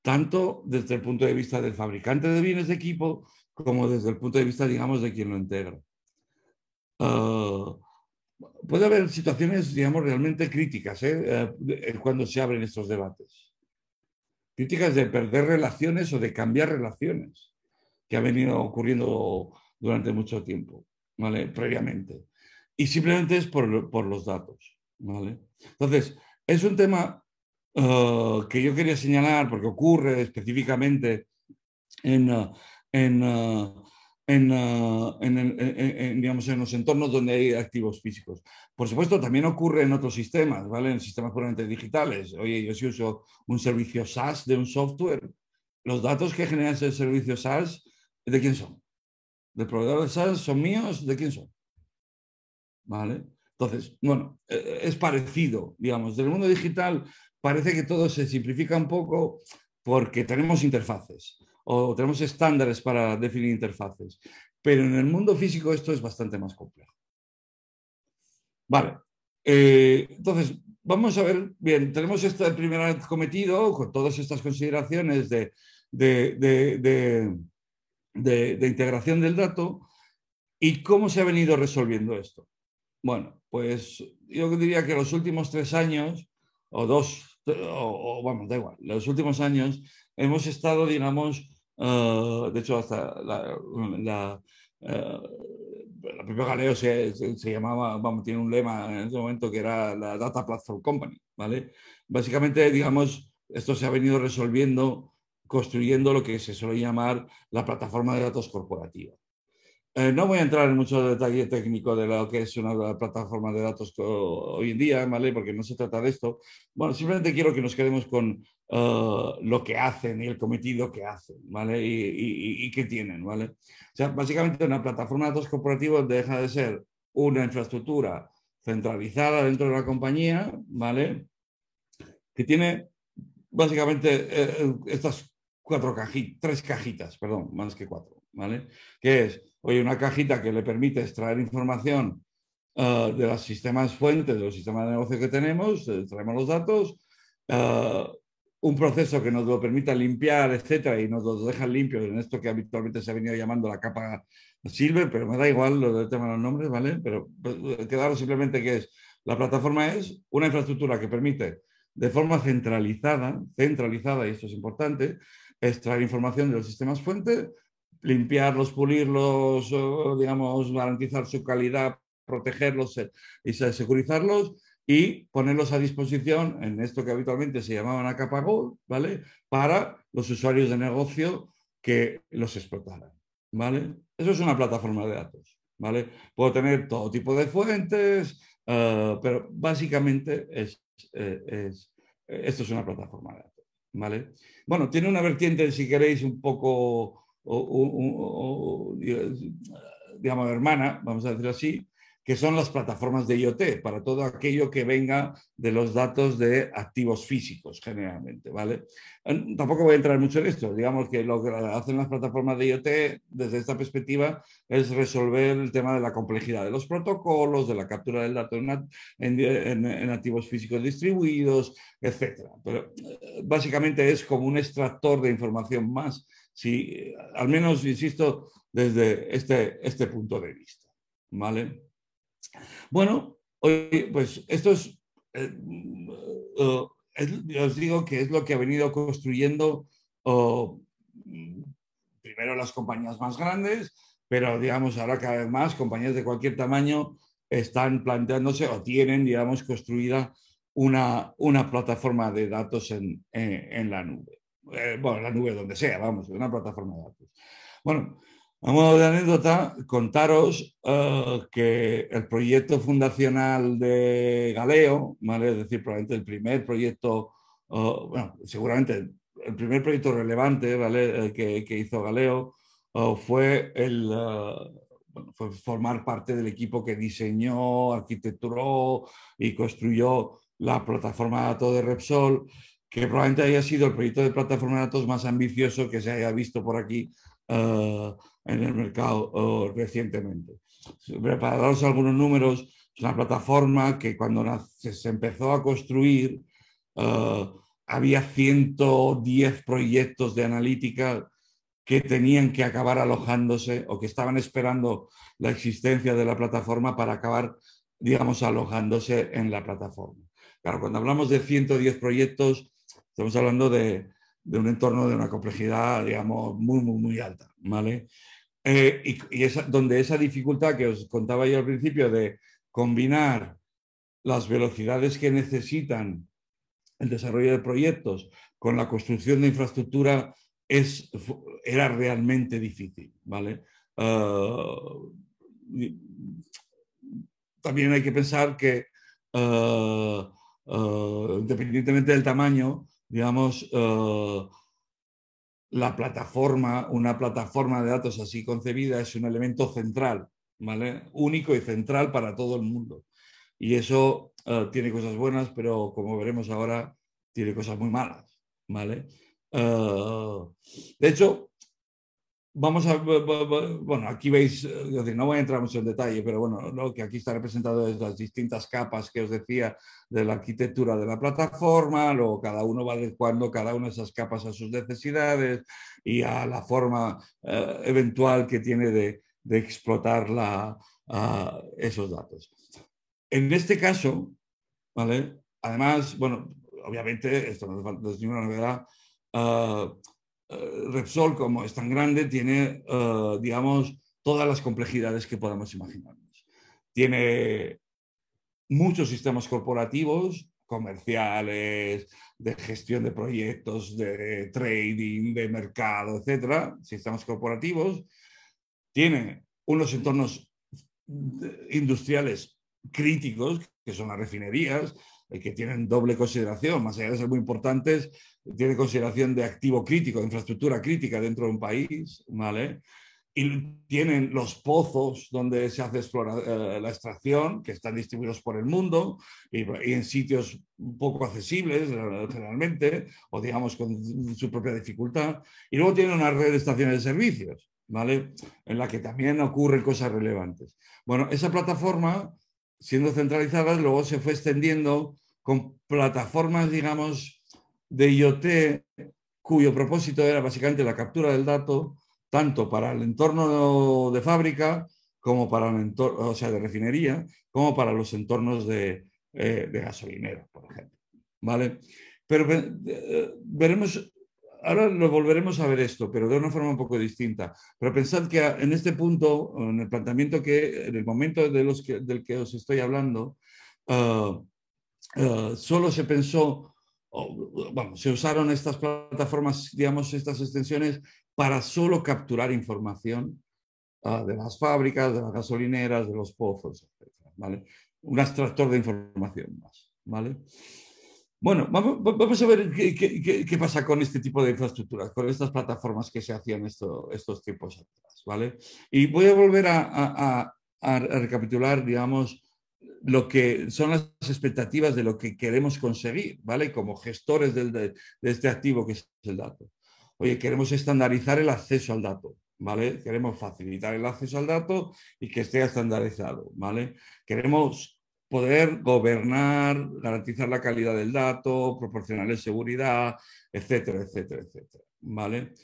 [0.08, 4.16] tanto desde el punto de vista del fabricante de bienes de equipo como desde el
[4.16, 5.78] punto de vista, digamos, de quien lo integra.
[6.98, 7.76] Ah,
[8.66, 11.52] puede haber situaciones, digamos, realmente críticas ¿eh?
[11.68, 13.52] Eh, cuando se abren estos debates.
[14.56, 17.52] Críticas de perder relaciones o de cambiar relaciones,
[18.08, 20.86] que ha venido ocurriendo durante mucho tiempo,
[21.18, 21.48] ¿vale?
[21.48, 22.24] Previamente.
[22.78, 25.38] Y simplemente es por, por los datos, ¿vale?
[25.72, 26.16] Entonces,
[26.46, 27.22] es un tema
[27.74, 31.28] eh, que yo quería señalar, porque ocurre específicamente
[32.02, 32.30] en,
[32.92, 33.74] eh,
[36.56, 38.42] los entornos donde hay activos físicos.
[38.74, 40.92] Por supuesto, también ocurre en otros sistemas, ¿vale?
[40.92, 42.34] En sistemas puramente digitales.
[42.34, 45.30] Oye, yo si uso un servicio SaaS de un software,
[45.84, 47.82] los datos que genera ese servicio SaaS,
[48.26, 48.82] ¿de quién son?
[49.54, 50.38] ¿Del proveedor de SaaS?
[50.38, 51.06] ¿Son míos?
[51.06, 51.50] ¿De quién son?
[52.84, 53.24] ¿Vale?
[53.58, 56.16] Entonces, bueno, e, e, es parecido, digamos.
[56.16, 57.04] Del mundo digital
[57.40, 59.40] parece que todo se simplifica un poco
[59.82, 64.20] porque tenemos interfaces o tenemos estándares para definir interfaces.
[64.62, 66.92] Pero en el mundo físico esto es bastante más complejo.
[68.68, 68.98] Vale.
[69.44, 75.52] Eh, entonces, vamos a ver, bien, tenemos este primer cometido con todas estas consideraciones de,
[75.90, 77.36] de,
[78.14, 79.80] integración del dato
[80.60, 82.48] y cómo se ha venido resolviendo esto.
[83.02, 86.28] Bueno, pues yo diría que los últimos tres años,
[86.70, 89.80] o dos, o, vamos, da igual, los últimos años
[90.16, 93.56] hemos estado, digamos, eh, de hecho, hasta la,
[93.98, 94.42] la,
[94.80, 95.20] eh,
[96.26, 100.16] propia Galeo se, se, llamaba, vamos, tiene un lema en ese momento que era la
[100.18, 101.72] Data Platform Company, ¿vale?
[102.06, 105.14] Básicamente, digamos, esto se ha venido resolviendo
[105.48, 109.14] construyendo lo que se suele llamar la plataforma de datos corporativa.
[109.94, 113.52] Eh, no voy a entrar en mucho detalle técnico de lo que es una plataforma
[113.52, 115.32] de datos hoy en día, ¿vale?
[115.32, 116.40] Porque no se trata de esto.
[116.74, 121.04] Bueno, simplemente quiero que nos quedemos con eh, lo que hacen y el cometido que
[121.04, 121.82] hacen, ¿vale?
[121.84, 123.44] Y, y, qué tienen, ¿vale?
[123.46, 123.56] O
[123.94, 128.30] sea, básicamente una plataforma de datos corporativos deja de ser una infraestructura
[128.60, 131.26] centralizada dentro de la compañía, ¿vale?
[132.34, 132.88] Que tiene
[133.50, 135.32] básicamente eh, estas
[135.62, 138.68] cuatro cajitas, tres cajitas, perdón, más que cuatro, ¿vale?
[139.00, 142.24] Que es Oye, una cajita que le permite extraer información
[142.74, 146.48] uh, de los sistemas fuentes, de los sistemas de negocio que tenemos, eh, traemos los
[146.48, 146.96] datos,
[147.48, 148.06] uh,
[148.60, 152.40] un proceso que nos lo permita limpiar, etcétera, y nos lo deja limpio en esto
[152.40, 154.24] que habitualmente se ha venido llamando la capa
[154.64, 156.98] Silver, pero me da igual lo del tema de los nombres, ¿vale?
[157.02, 157.56] Pero pues,
[157.86, 158.90] quedaros simplemente que es,
[159.24, 161.62] la plataforma es una infraestructura que permite
[161.94, 165.18] de forma centralizada, centralizada, y esto es importante,
[165.60, 167.48] extraer información de los sistemas fuentes
[168.02, 169.70] limpiarlos, pulirlos,
[170.18, 173.10] digamos, garantizar su calidad, protegerlos eh,
[173.42, 174.54] y securizarlos
[174.86, 179.22] y ponerlos a disposición en esto que habitualmente se llamaban a capa Gold, ¿vale?
[179.48, 183.12] Para los usuarios de negocio que los explotaran,
[183.52, 183.96] ¿vale?
[184.16, 186.08] Eso es una plataforma de datos, ¿vale?
[186.34, 190.70] Puedo tener todo tipo de fuentes, eh, pero básicamente eh,
[191.46, 191.92] es,
[192.26, 194.32] esto es una plataforma de datos, ¿vale?
[194.66, 198.96] Bueno, tiene una vertiente, si queréis, un poco o,
[200.20, 201.88] digamos, hermana, vamos a decir así,
[202.28, 206.70] que son las plataformas de IoT, para todo aquello que venga de los datos de
[206.74, 208.84] activos físicos, generalmente, ¿vale?
[209.56, 212.66] Tampoco voy a entrar mucho en esto, digamos que lo que hacen las plataformas de
[212.66, 212.88] IoT
[213.30, 217.88] desde esta perspectiva es resolver el tema de la complejidad de los protocolos, de la
[217.88, 222.42] captura del dato en, activos físicos distribuidos, etc.
[222.62, 229.34] Pero eh, básicamente es como un extractor de información más si, al menos, insisto, desde
[229.34, 230.86] este, este punto de vista.
[231.30, 231.87] ¿Vale?
[232.90, 234.98] Bueno, pues esto es,
[235.34, 235.52] eh,
[237.60, 239.86] os digo que es lo que ha venido construyendo
[242.22, 243.94] primero las compañías más grandes,
[244.28, 247.18] pero digamos ahora cada vez más compañías de cualquier tamaño
[247.50, 250.34] están planteándose o tienen, digamos, construida
[250.74, 254.38] una, una plataforma de datos en, en la nube.
[254.72, 257.28] Eh, bueno, la nube donde sea, vamos, una plataforma de datos.
[257.82, 258.20] Bueno,
[258.60, 265.52] a modo de anécdota, contaros eh, que el proyecto fundacional de Galeo, ¿vale?
[265.52, 267.32] es decir, probablemente el primer proyecto,
[267.70, 269.10] eh, bueno, seguramente
[269.44, 271.32] el primer proyecto relevante ¿vale?
[271.32, 272.54] que, que hizo Galeo
[273.16, 274.10] fue el,
[275.34, 281.82] fue formar parte del equipo que diseñó, arquitecturó y construyó la plataforma de datos de
[281.82, 282.50] Repsol
[282.88, 286.32] que probablemente haya sido el proyecto de plataforma de datos más ambicioso que se haya
[286.32, 287.12] visto por aquí
[287.48, 288.14] eh,
[288.48, 290.54] en el mercado uh, recientemente.
[291.22, 294.44] Para daros algunos números, es una plataforma que cuando
[294.76, 296.42] se empezó a construir
[296.94, 297.46] uh,
[297.86, 301.30] había 110 proyectos de analítica
[301.84, 307.14] que tenían que acabar alojándose o que estaban esperando la existencia de la plataforma para
[307.14, 307.56] acabar,
[308.00, 310.24] digamos, alojándose en la plataforma.
[310.60, 312.72] Claro, cuando hablamos de 110 proyectos,
[313.18, 314.12] Estamos hablando de,
[314.44, 318.06] un entorno de una complejidad, digamos, muy, muy, muy alta, ¿vale?
[318.64, 322.38] Eh, y, es donde esa dificultad que os contaba yo al principio de
[322.70, 323.56] combinar
[324.24, 326.28] las velocidades que necesitan
[326.98, 328.28] el desarrollo de proyectos
[328.58, 330.34] con la construcción de infraestructura
[330.66, 331.10] es,
[331.64, 333.62] era realmente difícil, ¿vale?
[337.60, 338.86] también hay que pensar que
[340.66, 343.68] independientemente del tamaño, digamos,
[345.70, 351.04] la plataforma, una plataforma de datos así concebida es un elemento central, ¿vale?
[351.12, 353.04] Único y central para todo el mundo.
[353.58, 356.96] Y eso eh, tiene cosas buenas, pero como veremos ahora,
[357.32, 359.08] tiene cosas muy malas, ¿vale?
[359.52, 360.38] Eh,
[360.98, 361.50] de hecho,
[362.60, 366.60] vamos a, bueno, aquí veis, eh, no voy a entrar mucho en detalle, pero bueno,
[366.72, 369.76] lo que aquí está representado es las distintas capas que os decía
[370.10, 374.12] de la arquitectura de la plataforma, luego cada uno va adecuando cada una de esas
[374.12, 375.64] capas a sus necesidades
[376.02, 380.76] y a la forma eh, eventual que tiene de, explotar la,
[381.78, 382.52] esos datos.
[383.30, 384.32] En este caso,
[384.94, 385.38] ¿vale?
[385.62, 386.54] Además, bueno,
[386.84, 388.86] obviamente, esto no es ninguna novedad,
[389.32, 389.98] uh,
[390.48, 396.46] Repsol, como es tan grande, tiene, eh, digamos, todas las complejidades que podamos imaginarnos.
[396.92, 397.80] Tiene
[398.70, 408.04] muchos sistemas corporativos, comerciales, de gestión de proyectos, de trading, de mercado, etcétera, sistemas corporativos.
[408.92, 410.50] Tiene unos entornos
[411.70, 412.58] industriales
[412.92, 414.98] críticos, que son las refinerías, eh,
[415.30, 418.10] que tienen doble consideración, más allá de ser muy importantes,
[418.56, 422.80] tiene consideración de activo crítico, de infraestructura crítica dentro de un país, ¿vale?
[423.34, 428.64] Y tienen los pozos donde se hace eh, la extracción, que están distribuidos por el
[428.64, 429.18] mundo
[429.52, 429.60] y,
[429.92, 430.58] en sitios
[430.98, 434.02] poco accesibles generalmente, o digamos con
[434.34, 435.42] su propia dificultad.
[435.70, 438.32] Y luego tienen una red de estaciones de servicios, ¿vale?
[438.64, 440.76] En la que también ocurren cosas relevantes.
[441.04, 442.34] Bueno, esa plataforma,
[442.80, 447.42] siendo centralizada, luego se fue extendiendo con plataformas, digamos,
[447.88, 448.46] de IoT
[449.40, 451.96] cuyo propósito era básicamente la captura del dato,
[452.28, 454.86] tanto para el entorno de fábrica
[455.20, 460.46] como para el entorno, o sea, de refinería, como para los entornos de, eh, gasolinera,
[460.52, 460.98] por ejemplo.
[461.40, 461.78] ¿Vale?
[462.26, 464.12] Pero eh, veremos,
[464.62, 467.54] ahora lo volveremos a ver esto, pero de una forma un poco distinta.
[467.78, 471.84] Pero pensad que en este punto, en el planteamiento que, en el momento de los
[471.84, 473.36] del que os estoy hablando,
[473.88, 474.40] ah,
[475.16, 476.74] ah, solo se pensó
[477.10, 481.00] bueno, se usaron estas plataformas, digamos, estas extensiones
[481.34, 483.42] para solo capturar información
[484.04, 487.12] ah, de las fábricas, de las gasolineras, de los pozos, etc.
[487.36, 487.64] ¿vale?
[488.02, 489.90] Un extractor de información más.
[490.04, 490.36] ¿vale?
[491.40, 496.20] Bueno, vamos, a ver qué, pasa con este tipo de infraestructuras, con estas plataformas que
[496.20, 498.22] se hacían estos tiempos atrás.
[498.26, 498.58] ¿vale?
[498.90, 502.42] Y voy a volver a, a recapitular, digamos,
[503.02, 506.72] lo que son las expectativas de lo que queremos conseguir, ¿vale?
[506.72, 509.70] Como gestores de, este activo que es el dato.
[510.18, 513.00] Oye, queremos estandarizar el acceso al dato, ¿vale?
[513.02, 516.96] Queremos facilitar el acceso al dato y que esté estandarizado, ¿vale?
[517.24, 517.97] Queremos
[518.28, 523.16] poder gobernar, garantizar la calidad del dato, proporcionarle seguridad,
[523.52, 525.54] etcétera, etcétera, etcétera, ¿vale?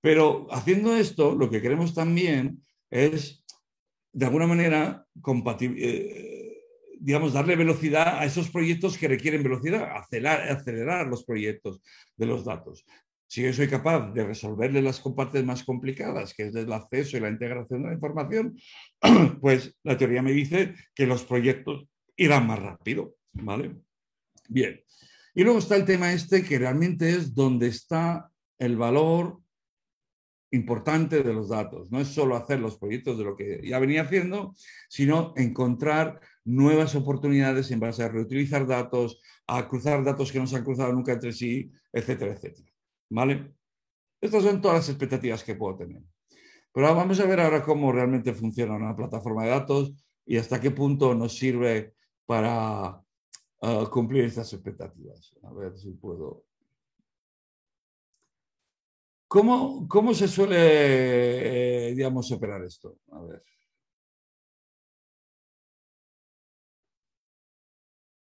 [0.00, 3.44] Pero haciendo esto, lo que queremos también es,
[4.12, 5.06] de alguna manera,
[5.60, 6.52] eh,
[7.00, 11.80] digamos, darle velocidad a esos proyectos que requieren velocidad, acelerar, acelerar los proyectos
[12.16, 12.84] de los datos.
[13.26, 17.20] Si yo soy capaz de resolverle las partes más complicadas, que es el acceso y
[17.20, 18.58] la integración de la información,
[19.40, 23.16] pues la teoría me dice que los proyectos irán más rápido.
[23.32, 23.76] ¿vale?
[24.48, 24.80] Bien.
[25.34, 29.40] Y luego está el tema este que realmente es donde está el valor
[30.50, 31.90] importante de los datos.
[31.90, 34.54] No es solo hacer los proyectos de lo que ya venía haciendo,
[34.88, 40.56] sino encontrar nuevas oportunidades en base a reutilizar datos, a cruzar datos que no se
[40.56, 42.70] han cruzado nunca entre sí, etcétera, etcétera.
[43.08, 43.54] ¿Vale?
[44.20, 46.02] Estas son todas las expectativas que puedo tener.
[46.74, 49.94] Pero vamos a ver ahora cómo realmente funciona una plataforma de datos
[50.26, 51.94] y hasta qué punto nos sirve
[52.26, 53.02] para
[53.62, 55.34] uh, cumplir estas expectativas.
[55.42, 56.44] A ver si puedo
[59.32, 62.98] ¿Cómo, cómo se suele, eh, digamos, operar esto?
[63.12, 63.42] A ver.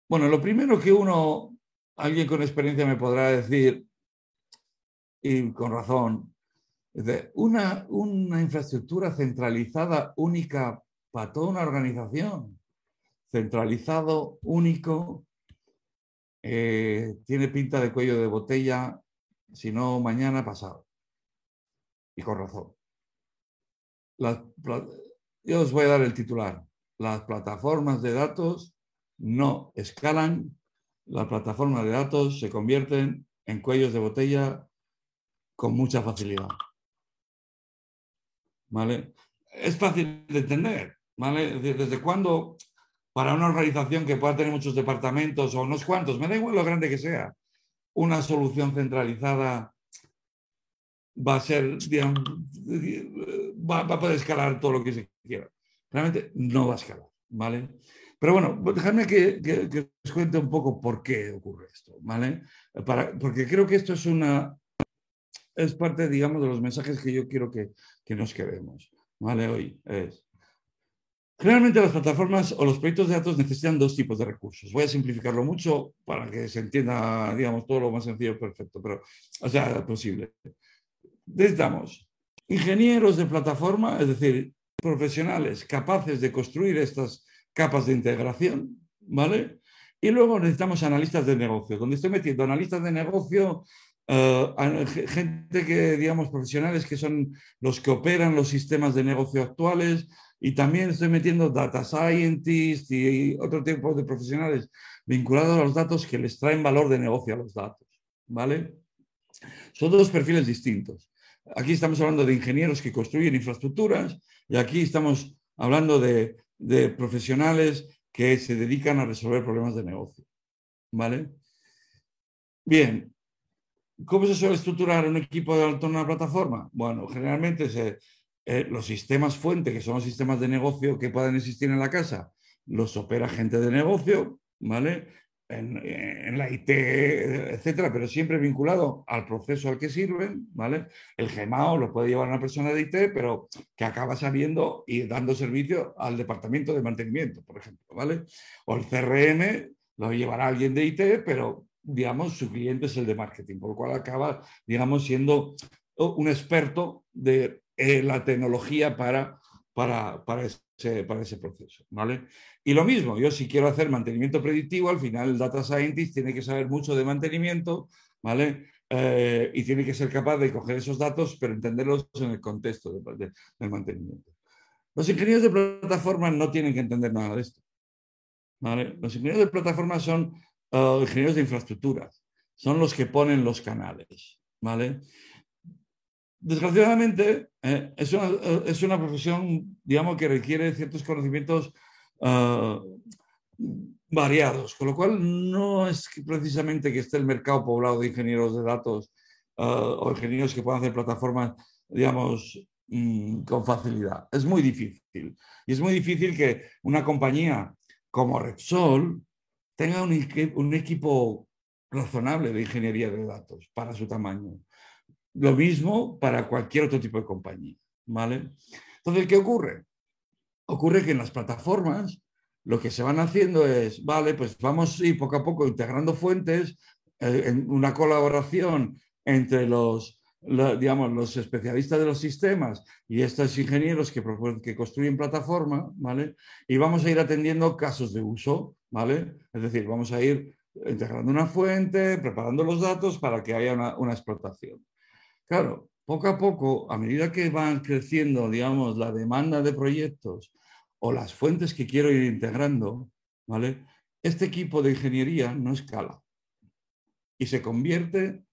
[0.07, 1.57] Bueno, lo primero que uno,
[1.95, 3.87] alguien con experiencia me podrá decir,
[5.23, 6.35] y con razón,
[6.93, 10.79] es una, una infraestructura centralizada única
[11.09, 12.59] para toda una organización,
[13.33, 15.25] centralizado, único,
[16.43, 19.01] eh, tiene pinta de cuello de botella,
[19.51, 20.85] si no mañana pasado.
[22.15, 22.75] Y con razón.
[24.19, 26.63] yo os voy a dar el titular.
[26.99, 28.75] Las plataformas de datos
[29.17, 30.55] no escalan,
[31.05, 34.69] las plataformas de datos se convierten en cuellos de botella
[35.55, 36.49] con mucha facilidad.
[38.69, 39.13] ¿Vale?
[39.53, 41.59] es fácil de entender, ¿vale?
[41.59, 42.57] ¿desde cuándo
[43.13, 46.63] para una organización que pueda tener muchos departamentos o unos cuantos, me da igual lo
[46.63, 47.33] grande que sea,
[47.93, 49.73] una solución centralizada
[51.15, 52.23] va a ser, digamos,
[53.69, 55.47] va, a poder escalar todo lo que se quiera.
[55.91, 57.69] Realmente no va a escalar, ¿vale?
[58.17, 62.41] Pero bueno, dejadme que, os cuente un poco por qué ocurre esto, ¿vale?
[63.19, 64.57] Porque creo que esto es una,
[65.55, 69.47] es parte, digamos, de los mensajes que yo quiero que, que nos quedemos, ¿vale?
[69.47, 70.25] Hoy es,
[71.43, 74.71] Generalmente las plataformas o los proyectos de datos necesitan dos tipos de recursos.
[74.71, 79.01] Voy a simplificarlo mucho para que se entienda, digamos, todo lo más sencillo perfecto, pero,
[79.41, 80.31] o sea, posible.
[81.25, 82.09] Necesitamos
[82.47, 89.59] ingenieros de plataforma, es decir, profesionales capaces de construir estas capas de integración, ¿vale?
[89.99, 93.65] Y luego necesitamos analistas de negocio, donde estoy metiendo analistas de negocio,
[94.07, 100.07] eh, gente que, digamos, profesionales que son los que operan los sistemas de negocio actuales,
[100.45, 104.69] y también estoy metiendo data scientists y otro tipo de profesionales
[105.05, 107.87] vinculados a los datos que les traen valor de negocio a los datos.
[108.27, 108.75] ¿Vale?
[109.71, 111.09] Son dos perfiles distintos.
[111.55, 114.19] Aquí estamos hablando de ingenieros que construyen infraestructuras
[114.49, 116.35] y aquí estamos hablando de,
[116.97, 120.25] profesionales que se dedican a resolver problemas de negocio.
[120.91, 121.29] ¿Vale?
[122.65, 123.13] Bien,
[124.05, 126.67] ¿Cómo se suele estructurar un equipo de alto una plataforma?
[126.73, 127.99] Bueno, generalmente se,
[128.45, 131.89] eh, los sistemas fuente, que son los sistemas de negocio que pueden existir en la
[131.89, 132.33] casa,
[132.65, 135.07] los opera gente de negocio, ¿vale?
[135.49, 140.87] En, la IT, etcétera, pero siempre vinculado al proceso al que sirven, ¿vale?
[141.15, 145.35] El GMAO lo puede llevar una persona de IT, pero que acaba saliendo y dando
[145.35, 148.23] servicio al departamento de mantenimiento, por ejemplo, ¿vale?
[148.65, 153.15] O el CRM lo llevará alguien de IT, pero, digamos, su cliente es el de
[153.15, 155.55] marketing, por lo cual acaba, digamos, siendo
[155.95, 159.39] un experto de eh, la tecnología para,
[159.73, 161.85] para, para, ese, para ese proceso.
[161.89, 162.27] ¿vale?
[162.63, 166.33] Y lo mismo, yo si quiero hacer mantenimiento predictivo, al final el data scientist tiene
[166.33, 167.89] que saber mucho de mantenimiento,
[168.21, 168.67] ¿vale?
[168.89, 172.91] Eh, y tiene que ser capaz de coger esos datos, pero entenderlos en el contexto
[172.91, 174.31] del mantenimiento.
[174.93, 177.61] Los ingenieros de plataforma no tienen que entender nada de esto.
[178.61, 180.33] Los ingenieros de plataforma son
[180.71, 184.39] uh, ingenieros de infraestructuras, son los que ponen los canales.
[184.63, 185.01] ¿vale?
[186.45, 188.29] Desgraciadamente, eh, es, una,
[188.65, 191.71] es, una, profesión, digamos, que requiere ciertos conocimientos
[192.21, 192.81] ah,
[194.11, 198.63] variados, con lo cual no es precisamente que esté el mercado poblado de ingenieros de
[198.63, 199.13] datos
[199.57, 201.53] ah, o ingenieros que puedan hacer plataformas,
[201.87, 204.27] digamos, mm, con facilidad.
[204.29, 205.37] Es muy difícil.
[205.65, 207.73] Y es muy difícil que una compañía
[208.11, 209.23] como Repsol
[209.77, 211.47] tenga un equipo
[211.89, 214.59] razonable de ingeniería de datos para su tamaño.
[215.35, 217.75] Lo mismo para cualquier otro tipo de compañía.
[218.05, 218.51] ¿vale?
[218.97, 219.85] Entonces, ¿qué ocurre?
[220.65, 222.21] Ocurre que en las plataformas
[222.65, 226.13] lo que se van haciendo es, vale, pues vamos a ir poco a poco integrando
[226.13, 226.77] fuentes,
[227.19, 234.11] eh, en una colaboración entre los, digamos, los especialistas de los sistemas y estos ingenieros
[234.11, 236.35] que, construyen plataforma, ¿vale?
[236.67, 239.35] Y vamos a ir atendiendo casos de uso, ¿vale?
[239.51, 240.55] Es decir, vamos a ir
[240.85, 244.83] integrando una fuente, preparando los datos para que haya una explotación.
[245.49, 250.51] Claro, poco a poco, a medida que van creciendo, digamos, la demanda de proyectos
[250.99, 253.09] o las fuentes que quiero ir integrando,
[253.47, 253.85] ¿vale?
[254.23, 256.21] Este equipo de ingeniería no escala
[257.37, 258.45] y se convierte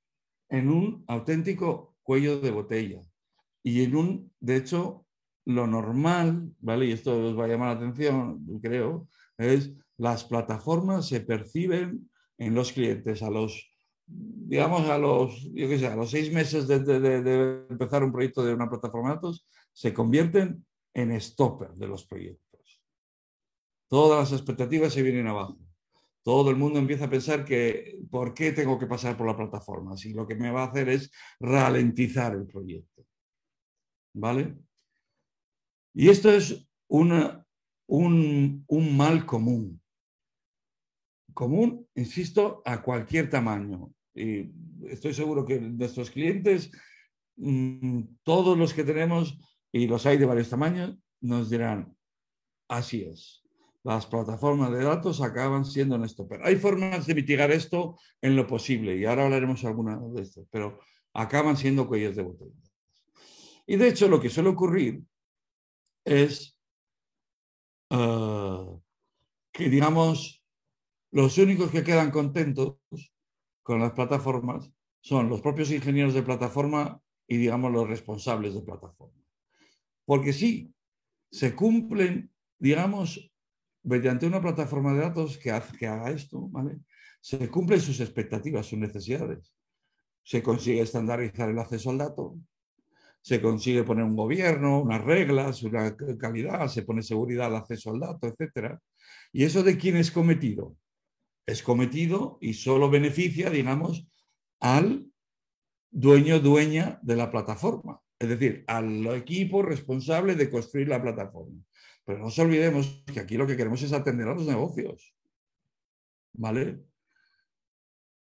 [0.49, 3.03] en un auténtico cuello de botella
[3.63, 5.07] y en un, de hecho,
[5.47, 6.87] lo normal, ¿vale?
[6.87, 12.55] Y esto os va a llamar la atención, creo, es las plataformas se perciben en
[12.55, 13.70] los clientes a los
[14.51, 18.69] digamos, a los, yo qué a los seis meses de, empezar un proyecto de una
[18.69, 22.83] plataforma de datos, se convierten en stopper de los proyectos.
[23.89, 25.57] Todas las expectativas se vienen abajo.
[26.25, 29.97] Todo el mundo empieza a pensar que, ¿por qué tengo que pasar por la plataforma?
[29.97, 33.07] Si lo que me va a hacer es ralentizar el proyecto.
[34.15, 34.57] ¿Vale?
[35.95, 37.45] Y esto es un,
[37.87, 39.81] un mal común.
[41.33, 44.51] Común, insisto, a cualquier tamaño y
[44.89, 46.71] estoy seguro que nuestros clientes,
[47.37, 49.39] mm, todos los que tenemos,
[49.73, 51.97] y los hay de varios tamaños, nos dirán,
[52.69, 53.43] así es.
[53.83, 56.29] Las plataformas de datos acaban siendo en esto.
[56.29, 60.47] Pero hay formas de mitigar esto en lo posible, y ahora hablaremos alguna de esto,
[60.51, 60.81] pero
[61.15, 62.53] acaban siendo cuellos de botella.
[63.67, 65.03] Y de hecho, lo que suele ocurrir
[66.05, 66.59] es
[67.91, 68.77] ah,
[69.53, 70.45] que, digamos,
[71.13, 72.77] los únicos que quedan contentos
[73.63, 79.23] con las plataformas son los propios ingenieros de plataforma y, digamos, los responsables de plataforma.
[80.05, 80.75] Porque sí,
[81.31, 83.33] se cumplen, digamos,
[83.83, 86.81] mediante una plataforma de datos que, que haga esto, ¿vale?
[87.21, 89.55] Se cumplen sus expectativas, sus necesidades.
[90.23, 92.37] Se consigue estandarizar el acceso al dato,
[93.23, 98.01] se consigue poner un gobierno, unas reglas, una calidad, se pone seguridad al acceso al
[98.01, 98.79] dato, etc.
[99.33, 100.77] ¿Y eso de quién es cometido?
[101.51, 104.07] Es cometido y solo beneficia, digamos,
[104.61, 105.11] al
[105.91, 111.61] dueño, dueña de la plataforma, es decir, al equipo responsable de construir la plataforma.
[112.05, 115.13] Pero no nos olvidemos que aquí lo que queremos es atender a los negocios.
[116.35, 116.85] ¿Vale?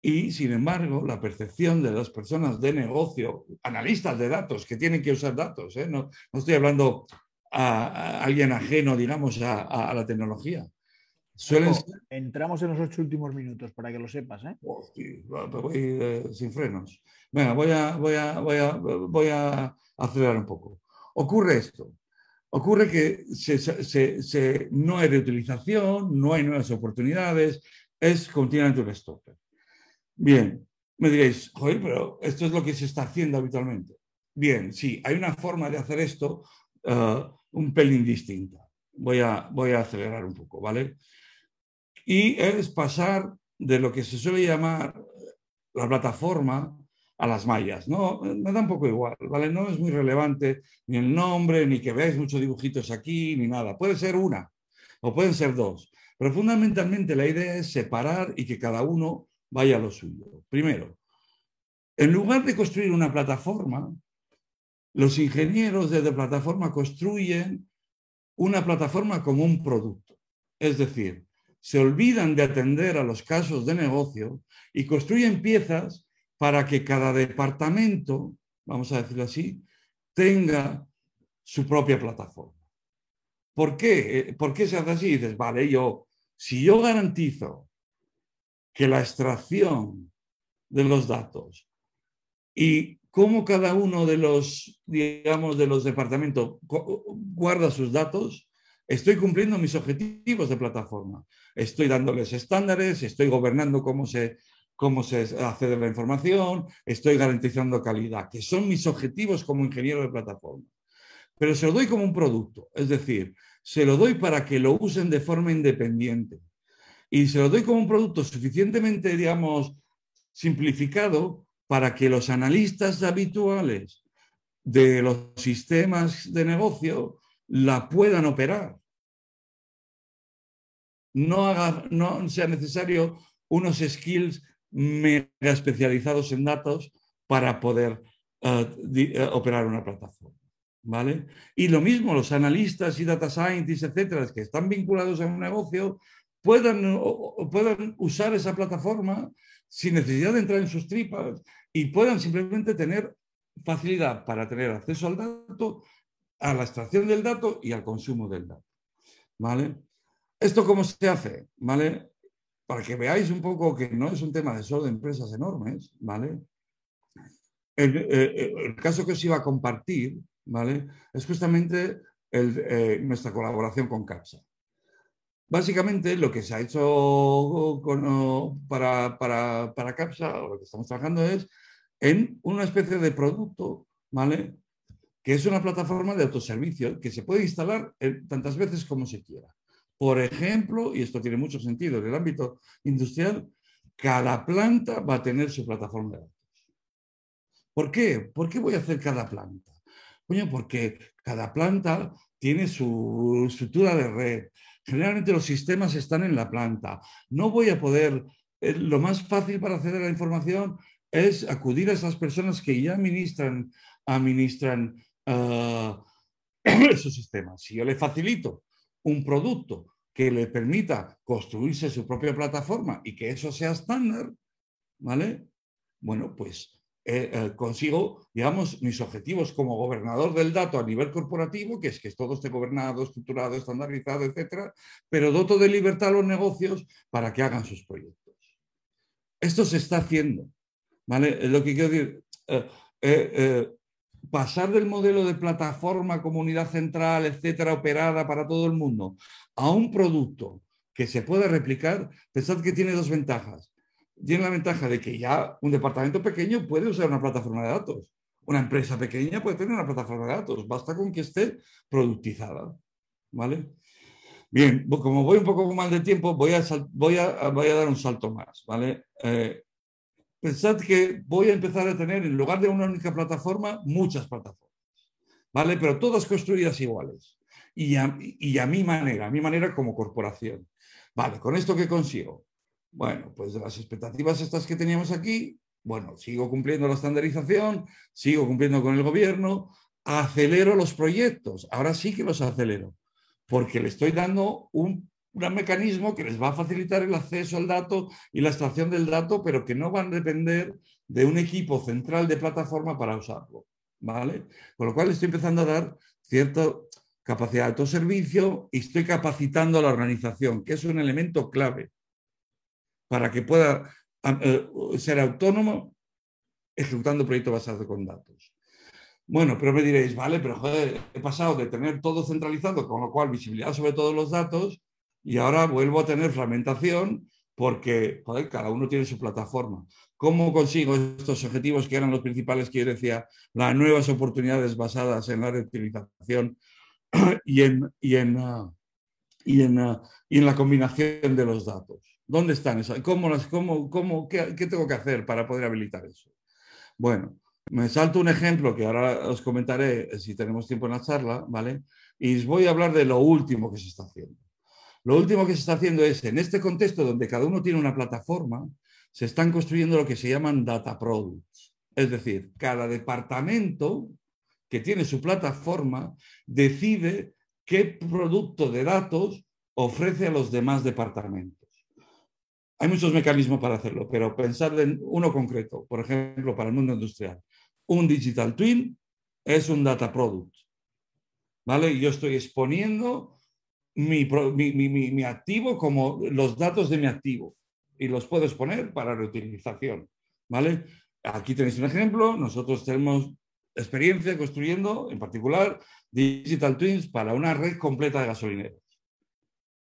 [0.01, 5.01] Y, sin embargo, la percepción de las personas de negocio, analistas de datos, que tienen
[5.01, 5.87] que usar datos, ¿eh?
[5.87, 7.07] no, estoy hablando
[7.51, 10.65] a, alguien ajeno, digamos, a, la tecnología.
[11.37, 11.71] Suelen...
[12.09, 14.43] Entramos en los ocho últimos minutos, para que lo sepas.
[14.43, 14.57] ¿eh?
[14.59, 17.01] voy eh, sin frenos.
[17.31, 20.81] Venga, voy a, voy, a, voy, a, voy a acelerar un poco.
[21.13, 21.93] Ocurre esto.
[22.49, 23.25] Ocurre que
[24.71, 27.61] no hay reutilización, no hay nuevas oportunidades,
[27.99, 29.35] es continuamente un stopper.
[30.15, 30.65] Bien,
[30.97, 33.95] me diréis, joder, pero esto es lo que se está haciendo habitualmente.
[34.33, 36.43] Bien, sí, hay una forma de hacer esto
[36.85, 38.57] uh, un pelín distinta.
[38.93, 40.95] Voy a, voy a acelerar un poco, ¿vale?
[42.09, 44.97] Y es pasar de lo que se suele llamar
[45.73, 46.73] la plataforma
[47.17, 47.89] a las mallas.
[47.89, 49.51] No, me da un poco igual, ¿vale?
[49.51, 53.77] No es muy relevante ni el nombre, ni que veáis muchos dibujitos aquí, ni nada.
[53.77, 54.49] Puede ser una
[55.01, 55.91] o pueden ser dos.
[56.17, 60.45] Pero fundamentalmente la idea es separar y que cada uno vaya a lo suyo.
[60.47, 60.97] Primero,
[61.97, 63.93] en lugar de construir una plataforma,
[64.93, 67.69] los ingenieros de la plataforma construyen
[68.37, 70.17] una plataforma como un producto.
[70.57, 71.26] Es decir,
[71.59, 74.41] se olvidan de atender a los casos de negocio
[74.73, 78.35] y construyen piezas para que cada departamento,
[78.65, 79.61] vamos a decirlo así,
[80.13, 80.87] tenga
[81.43, 82.53] su propia plataforma.
[83.53, 84.19] ¿Por qué?
[84.19, 85.11] Eh, ¿Por qué se hace así?
[85.17, 87.67] Dices, vale, yo, si yo garantizo
[88.73, 90.11] que la extracción
[90.69, 91.67] de los datos
[92.53, 98.46] y cómo cada uno de los, digamos, de los departamentos guarda sus datos,
[98.87, 101.23] estoy cumpliendo mis objetivos de plataforma.
[101.55, 104.37] Estoy dándoles estándares, estoy gobernando cómo se,
[104.75, 110.01] cómo se accede a la información, estoy garantizando calidad, que son mis objetivos como ingeniero
[110.01, 110.65] de plataforma.
[111.37, 114.77] Pero se lo doy como un producto, es decir, se lo doy para que lo
[114.79, 116.39] usen de forma independiente
[117.09, 119.75] y se lo doy como un producto suficientemente, digamos,
[120.31, 124.03] simplificado para que los analistas habituales
[124.63, 128.77] de los sistemas de negocio la puedan operar.
[131.13, 133.17] No, haga, no sea necesario
[133.49, 136.91] unos skills mega especializados en datos
[137.25, 138.03] para poder
[138.41, 140.37] eh, eh, operar una plataforma.
[140.83, 141.25] ¿Vale?
[141.55, 145.99] Y lo mismo, los analistas y data scientists, etcétera, que están vinculados a un negocio,
[146.41, 146.97] puedan,
[147.51, 149.29] puedan usar esa plataforma
[149.67, 151.41] sin necesidad de entrar en sus tripas
[151.73, 153.13] y puedan simplemente tener
[153.65, 155.83] facilidad para tener acceso al dato,
[156.39, 158.63] a la extracción del dato y al consumo del dato.
[159.39, 159.75] ¿Vale?
[160.39, 161.47] ¿Esto cómo se hace?
[161.57, 162.11] ¿Vale?
[162.65, 165.91] Para que veáis un poco que no es un tema de solo de empresas enormes,
[165.99, 166.39] ¿vale?
[167.75, 170.87] El, eh, el, caso que os iba a compartir, ¿vale?
[171.13, 174.41] Es justamente eh, nuestra colaboración con CAPSA.
[175.49, 177.81] Básicamente lo que se ha hecho
[178.67, 181.47] para, para, para CAPSA, o lo que estamos trabajando es
[181.99, 184.57] en una especie de producto, ¿vale?
[185.27, 187.93] Que es una plataforma de autoservicio que se puede instalar
[188.29, 189.53] tantas veces como se quiera.
[189.97, 193.45] Por ejemplo, y esto tiene mucho sentido en el ámbito industrial,
[193.97, 196.71] cada planta va a tener su plataforma de datos.
[197.73, 198.21] ¿Por qué?
[198.33, 199.69] ¿Por qué voy a hacer cada planta?
[200.25, 204.43] Coño, porque cada planta tiene su estructura de red,
[204.87, 207.01] Generalmente los sistemas están en la planta.
[207.29, 208.23] No voy a poder,
[208.61, 210.77] eh, lo más fácil para acceder a la información
[211.11, 213.69] es acudir a esas personas que ya administran,
[214.05, 214.95] administran
[215.27, 216.03] ah,
[216.63, 217.61] esos sistemas.
[217.61, 218.63] Si yo le facilito
[219.03, 224.33] un producto que le permita construirse su propia plataforma y que eso sea estándar,
[224.99, 225.47] ¿vale?
[225.99, 231.79] Bueno, pues eh, eh, consigo, digamos, mis objetivos como gobernador del dato a nivel corporativo,
[231.79, 234.73] que es que todo esté gobernado, estructurado, estandarizado, etcétera,
[235.07, 238.35] pero doto de libertad a los negocios para que hagan sus proyectos.
[239.39, 240.49] Esto se está haciendo,
[241.05, 241.47] ¿vale?
[241.47, 242.23] Lo que quiero decir,
[243.01, 243.69] eh,
[244.29, 249.17] pasar del modelo de plataforma, comunidad central, etcétera, operada para todo el mundo,
[249.55, 250.61] a un producto
[250.93, 253.71] que se pueda replicar, pensad que tiene dos ventajas
[254.25, 258.05] tiene la ventaja de que ya un departamento pequeño puede usar una plataforma de datos.
[258.45, 261.57] Una empresa pequeña puede tener una plataforma de datos, basta con que esté
[261.89, 262.75] productizada.
[263.31, 263.73] ¿vale?
[264.49, 269.03] Bien, como voy un poco mal de tiempo, voy a, dar un salto más, ¿vale?
[269.21, 269.63] Eh,
[270.39, 274.75] pensad que voy a empezar a tener, en lugar de una única plataforma, muchas plataformas,
[275.53, 275.77] ¿vale?
[275.77, 277.37] Pero todas construidas iguales
[277.75, 280.67] y a, y a mi manera, a mi manera como corporación.
[281.15, 282.45] Vale, ¿con esto qué consigo?
[282.91, 288.45] Bueno, pues de las expectativas estas que teníamos aquí, bueno, sigo cumpliendo la estandarización, sigo
[288.45, 289.71] cumpliendo con el gobierno,
[290.03, 292.95] acelero los proyectos, ahora sí que los acelero,
[293.47, 295.09] porque le estoy dando un,
[295.45, 299.05] un mecanismo que les va a facilitar el acceso al dato y la extracción del
[299.05, 300.75] dato, pero que no van a depender
[301.07, 303.65] de un equipo central de plataforma para usarlo.
[303.99, 304.45] ¿Vale?
[304.75, 306.73] Con lo cual estoy empezando a dar cierta
[307.23, 311.91] capacidad de autoservicio y estoy capacitando a la organización, que es un elemento clave
[313.07, 313.91] para que pueda
[314.23, 314.67] eh,
[314.97, 315.95] ser autónomo
[316.75, 318.53] ejecutando proyectos basados con datos.
[319.25, 323.11] Bueno, pero me diréis, vale, pero joder, he pasado de tener todo centralizado, con lo
[323.11, 324.81] cual visibilidad sobre todos los datos,
[325.27, 329.85] y ahora vuelvo a tener fragmentación porque cada uno tiene su plataforma.
[330.15, 333.27] ¿Cómo consigo estos objetivos que eran los principales que yo decía?
[333.53, 336.57] Las nuevas oportunidades basadas en la reutilización
[337.43, 338.37] y en, y en,
[339.43, 339.77] y en,
[340.29, 341.99] y en la combinación de los datos.
[342.25, 343.01] ¿Dónde están esas?
[343.01, 346.29] ¿Cómo las, cómo, cómo, qué, tengo que hacer para poder habilitar eso?
[346.97, 347.35] Bueno,
[347.69, 351.83] me salto un ejemplo que ahora os comentaré si tenemos tiempo en la charla, ¿vale?
[352.17, 354.46] Y os voy a hablar de lo último que se está haciendo.
[355.07, 357.95] Lo último que se está haciendo es, en este contexto donde cada uno tiene una
[357.95, 358.67] plataforma,
[359.13, 361.73] se están construyendo lo que se llaman data products.
[361.95, 364.09] Es decir, cada departamento
[364.67, 366.13] que tiene su plataforma
[366.45, 369.45] decide qué producto de datos
[369.75, 371.69] ofrece a los demás departamentos.
[372.77, 376.95] Hay muchos mecanismos para hacerlo, pero pensar en uno concreto, por ejemplo, para el mundo
[376.95, 377.39] industrial.
[377.85, 378.97] Un digital twin
[379.45, 380.53] es un data product.
[381.65, 381.97] ¿Vale?
[381.97, 383.36] Yo estoy exponiendo
[383.97, 387.55] mi, mi, mi, mi, activo como los datos de mi activo
[387.97, 390.07] y los puedo exponer para reutilización.
[390.49, 390.85] ¿Vale?
[391.23, 392.37] Aquí tenéis un ejemplo.
[392.37, 393.33] Nosotros tenemos
[393.75, 395.79] experiencia construyendo, en particular,
[396.11, 398.81] digital twins para una red completa de gasolineros,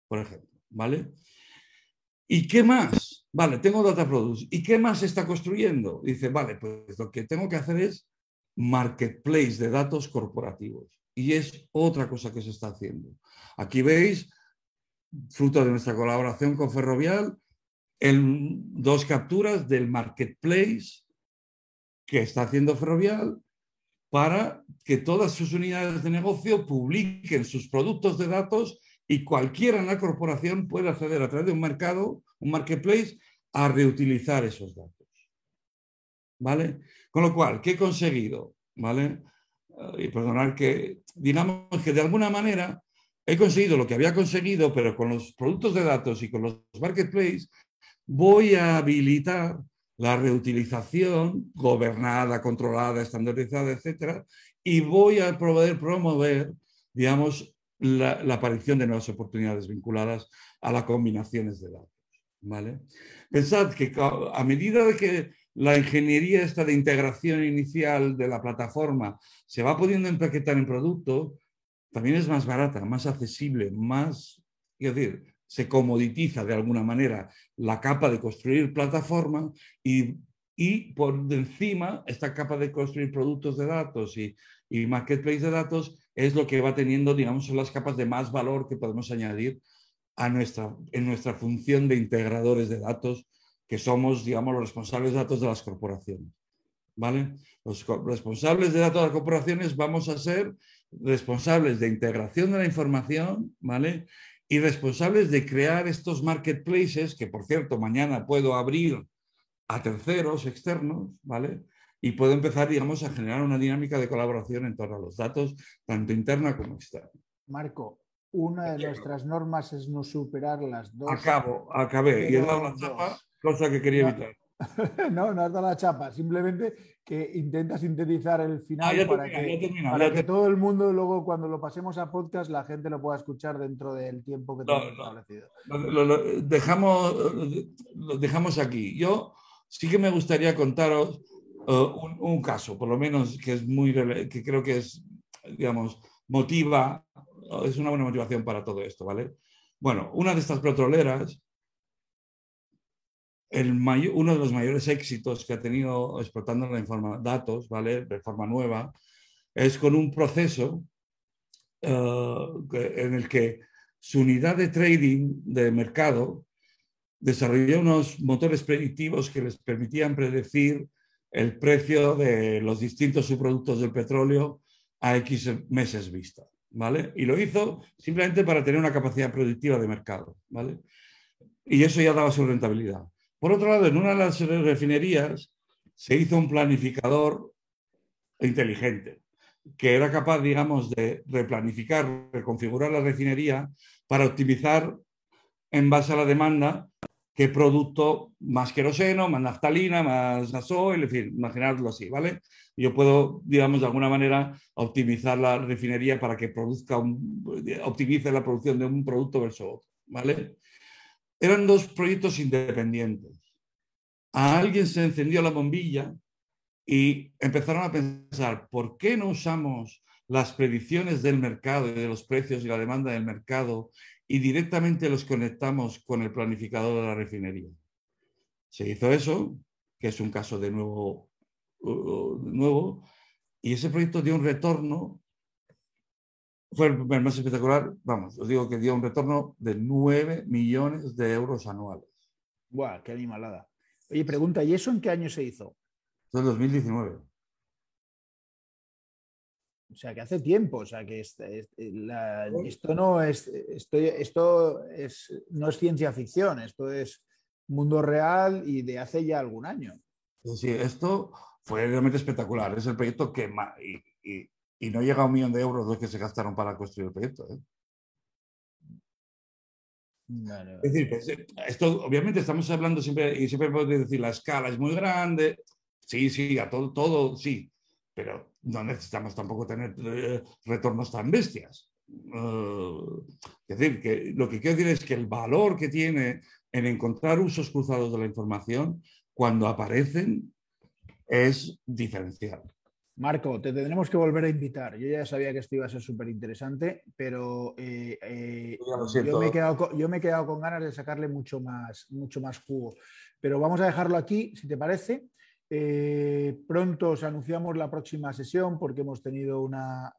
[0.08, 0.48] por ejemplo.
[0.70, 1.10] ¿Vale?
[2.28, 3.26] ¿Y qué más?
[3.32, 4.46] Vale, tengo data products.
[4.50, 6.00] ¿Y qué más está construyendo?
[6.04, 8.08] Dice, vale, pues lo que tengo que hacer es
[8.56, 10.96] marketplace de datos corporativos.
[11.16, 13.08] Y es otra cosa que se está haciendo.
[13.56, 14.28] Aquí veis,
[15.30, 17.38] fruto de nuestra colaboración con Ferrovial,
[17.98, 21.04] dos capturas del marketplace
[22.06, 23.40] que está haciendo Ferrovial
[24.10, 29.86] para que todas sus unidades de negocio publiquen sus productos de datos y cualquiera en
[29.86, 33.18] la corporación puede acceder a través de un mercado, un marketplace,
[33.52, 35.08] a reutilizar esos datos.
[36.38, 36.80] ¿Vale?
[37.10, 38.54] Con lo cual, ¿qué he conseguido?
[38.74, 39.22] ¿Vale?
[39.98, 42.82] Y perdonar que, digamos que de alguna manera
[43.26, 46.60] he conseguido lo que había conseguido, pero con los productos de datos y con los
[46.80, 47.50] marketplaces
[48.06, 49.58] voy a habilitar
[49.98, 54.24] la reutilización gobernada, controlada, estandarizada, etcétera,
[54.62, 56.52] y voy a poder promover,
[56.92, 60.28] digamos, la, aparición de nuevas oportunidades vinculadas
[60.60, 61.90] a las combinaciones de datos.
[62.40, 62.80] ¿vale?
[63.30, 69.62] Pensad que a medida que la ingeniería esta de integración inicial de la plataforma se
[69.62, 71.38] va pudiendo empaquetar en producto,
[71.92, 74.42] también es más barata, más accesible, más,
[74.78, 79.50] es decir, se comoditiza de alguna manera la capa de construir plataforma
[79.82, 80.16] y,
[80.56, 84.36] y por encima esta capa de construir productos de datos y,
[84.68, 88.30] y marketplace de datos es lo que va teniendo, digamos, son las capas de más
[88.30, 89.62] valor que podemos añadir
[90.16, 93.26] a nuestra, en nuestra función de integradores de datos,
[93.68, 96.32] que somos, digamos, los responsables de datos de las corporaciones.
[96.94, 97.34] ¿Vale?
[97.64, 100.54] Los responsables de datos de las corporaciones vamos a ser
[100.92, 104.06] responsables de integración de la información, ¿vale?
[104.48, 109.04] Y responsables de crear estos marketplaces, que por cierto, mañana puedo abrir
[109.68, 111.64] a terceros externos, ¿vale?
[112.00, 115.56] y puedo empezar, digamos, a generar una dinámica de colaboración en torno a los datos,
[115.84, 117.10] tanto interna como externa.
[117.48, 118.00] Marco,
[118.32, 121.10] una de nuestras normas es no superar las dos.
[121.10, 122.30] Acabo, acabé.
[122.30, 123.18] Y he dado la chapa,
[123.52, 124.34] cosa que quería evitar.
[125.12, 130.22] no, no has dado la chapa, simplemente que intenta sintetizar el final ah, para, que,
[130.24, 133.94] todo el mundo luego cuando lo pasemos a podcast la gente lo pueda escuchar dentro
[133.94, 135.48] del tiempo que tenemos establecido.
[135.66, 137.14] Lo, dejamos,
[137.94, 138.98] lo dejamos aquí.
[138.98, 139.34] Yo
[139.68, 141.20] sí que me gustaría contaros
[141.68, 143.92] un, caso, por lo menos que es muy,
[144.28, 145.04] que creo que es,
[145.56, 147.04] digamos, motiva,
[147.64, 149.36] es una buena motivación para todo esto, ¿vale?
[149.78, 151.40] Bueno, una de estas petroleras,
[153.50, 158.04] el uno de los mayores éxitos que ha tenido explotando la datos, ¿vale?
[158.04, 158.92] De forma nueva,
[159.54, 160.84] es con un proceso
[161.82, 163.60] en el que
[163.98, 166.44] su unidad de trading de mercado
[167.20, 170.86] desarrolló unos motores predictivos que les permitían predecir
[171.30, 174.62] el precio de los distintos subproductos del petróleo
[175.00, 176.42] a X meses vista.
[176.76, 177.12] ¿vale?
[177.16, 180.78] Y lo hizo simplemente para tener una capacidad productiva de mercado, ¿vale?
[181.64, 183.02] Y eso ya daba su rentabilidad.
[183.46, 185.52] Por otro lado, en una de las refinerías
[185.94, 187.52] se hizo un planificador
[188.40, 189.20] inteligente,
[189.76, 193.70] que era capaz, digamos, de replanificar, reconfigurar la refinería
[194.08, 194.96] para optimizar
[195.70, 196.88] en base a la demanda
[197.36, 202.40] qué producto más queroseno, más naftalina, más gasoil, en fin, imaginarlo así, ¿vale?
[202.76, 206.98] Yo puedo, digamos, de alguna manera optimizar la refinería para que produzca
[207.84, 210.56] optimice la producción de un producto versus otro, ¿vale?
[211.40, 213.42] Eran dos proyectos independientes.
[214.32, 216.14] A alguien se encendió la bombilla
[216.86, 222.24] y empezaron a pensar, ¿por qué no usamos las predicciones del mercado y de los
[222.24, 223.90] precios y la demanda del mercado
[224.28, 227.68] y directamente los conectamos con el planificador de la refinería.
[228.70, 229.56] Se hizo eso,
[229.98, 231.30] que es un caso de nuevo,
[231.80, 233.04] uh, nuevo
[233.62, 235.20] y ese proyecto dio un retorno,
[236.72, 241.32] fue el más espectacular, vamos, os digo que dio un retorno de 9 millones de
[241.32, 242.08] euros anuales.
[242.68, 243.68] ¡Buah, qué animalada!
[244.10, 245.76] Oye, pregunta, ¿y eso en qué año se hizo?
[246.32, 247.18] En 2019.
[249.92, 255.78] O sea, que hace tiempo, o sea, que esto no es, esto es, no es
[255.78, 257.24] ciencia ficción, esto es
[257.68, 259.98] mundo real y de hace ya algún año.
[260.44, 261.32] Sí, esto
[261.64, 262.76] fue realmente espectacular.
[262.76, 263.50] Es el proyecto que
[263.80, 264.50] y, y,
[264.80, 267.46] no llega a un millón de euros los que se gastaron para construir el proyecto.
[267.50, 267.58] ¿eh?
[270.82, 271.28] Es decir, pues,
[271.68, 275.58] esto obviamente estamos hablando siempre, y siempre puedo decir, la escala es muy grande.
[276.00, 277.70] Sí, sí, a todo, todo, sí
[278.16, 281.90] pero no necesitamos tampoco tener eh, retornos tan bestias.
[282.08, 283.00] Eh,
[283.68, 286.40] es decir, que lo que quiero decir es que el valor que tiene
[286.72, 289.02] en encontrar usos cruzados de la información
[289.34, 290.54] cuando aparecen
[291.28, 292.62] es diferencial.
[293.16, 294.98] Marco, te tendremos que volver a invitar.
[294.98, 298.78] Yo ya sabía que esto iba a ser súper interesante, pero eh,
[299.24, 302.42] yo, me he quedado, yo, me he quedado, con ganas de sacarle mucho más, mucho
[302.42, 302.94] más jugo.
[303.40, 305.28] Pero vamos a dejarlo aquí, si te parece.
[305.68, 310.14] Eh, pronto os anunciamos la próxima sesión porque hemos tenido una,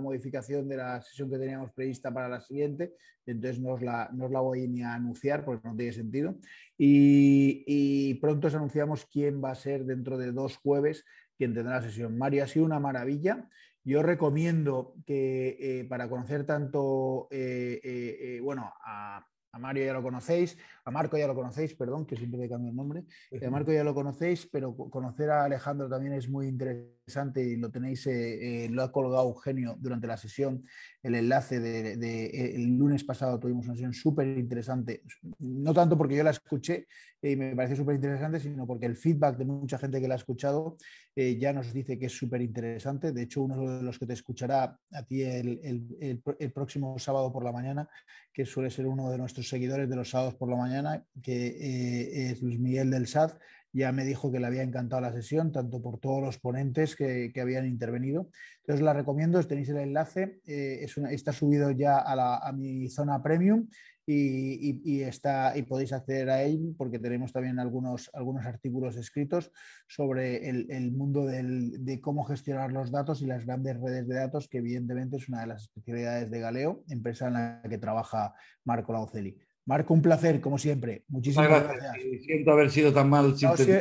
[0.00, 2.94] modificación de la sesión que teníamos prevista para la siguiente,
[3.26, 6.36] entonces no os la, la voy ni a anunciar porque no tiene sentido.
[6.78, 11.04] Y, pronto os anunciamos quién va a ser dentro de dos jueves
[11.36, 12.16] quien tendrá la sesión.
[12.16, 13.48] Mario, ha sido una maravilla.
[13.82, 20.58] Yo recomiendo que eh, para conocer tanto, eh, bueno, a, a Mario ya lo conocéis,
[20.84, 23.04] a Marco ya lo conocéis, perdón, que siempre le cambio el nombre.
[23.44, 27.70] A Marco ya lo conocéis, pero conocer a Alejandro también es muy interesante y lo
[27.70, 30.64] tenéis, eh, eh, lo ha colgado Eugenio durante la sesión,
[31.02, 35.02] el enlace de, eh, el lunes pasado tuvimos una sesión súper interesante,
[35.38, 36.86] no tanto porque yo la escuché
[37.22, 40.18] y me parece súper interesante, sino porque el feedback de mucha gente que la ha
[40.18, 40.76] escuchado
[41.16, 43.12] ya nos dice que es súper interesante.
[43.12, 47.52] De hecho, uno de los que te escuchará a ti el próximo sábado por la
[47.52, 47.88] mañana,
[48.30, 50.73] que suele ser uno de nuestros seguidores de los sábados por la mañana,
[51.22, 53.32] que eh, es Luis Miguel del SAD,
[53.74, 57.32] ya me dijo que le había encantado la sesión, tanto por todos los ponentes que,
[57.40, 58.30] habían intervenido.
[58.60, 63.66] Entonces la recomiendo, tenéis el enlace, eh, es está subido ya a, mi zona premium
[64.06, 69.50] y, está, y podéis acceder a él porque tenemos también algunos, algunos artículos escritos
[69.88, 74.58] sobre el, mundo de cómo gestionar los datos y las grandes redes de datos, que
[74.58, 79.36] evidentemente es una de las especialidades de Galeo, empresa en la que trabaja Marco Lauceli.
[79.66, 81.04] Marco, un placer, como siempre.
[81.08, 81.96] Muchísimas gracias.
[82.22, 83.34] Siento haber sido tan mal.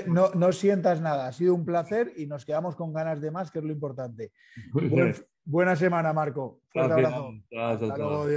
[0.08, 3.60] No, sientas nada, ha sido un placer y nos quedamos con ganas de más, que
[3.60, 4.32] es lo importante.
[5.46, 6.62] buena semana, Marco.
[6.72, 7.34] Fuerte abrazo.
[7.58, 8.28] Hasta luego,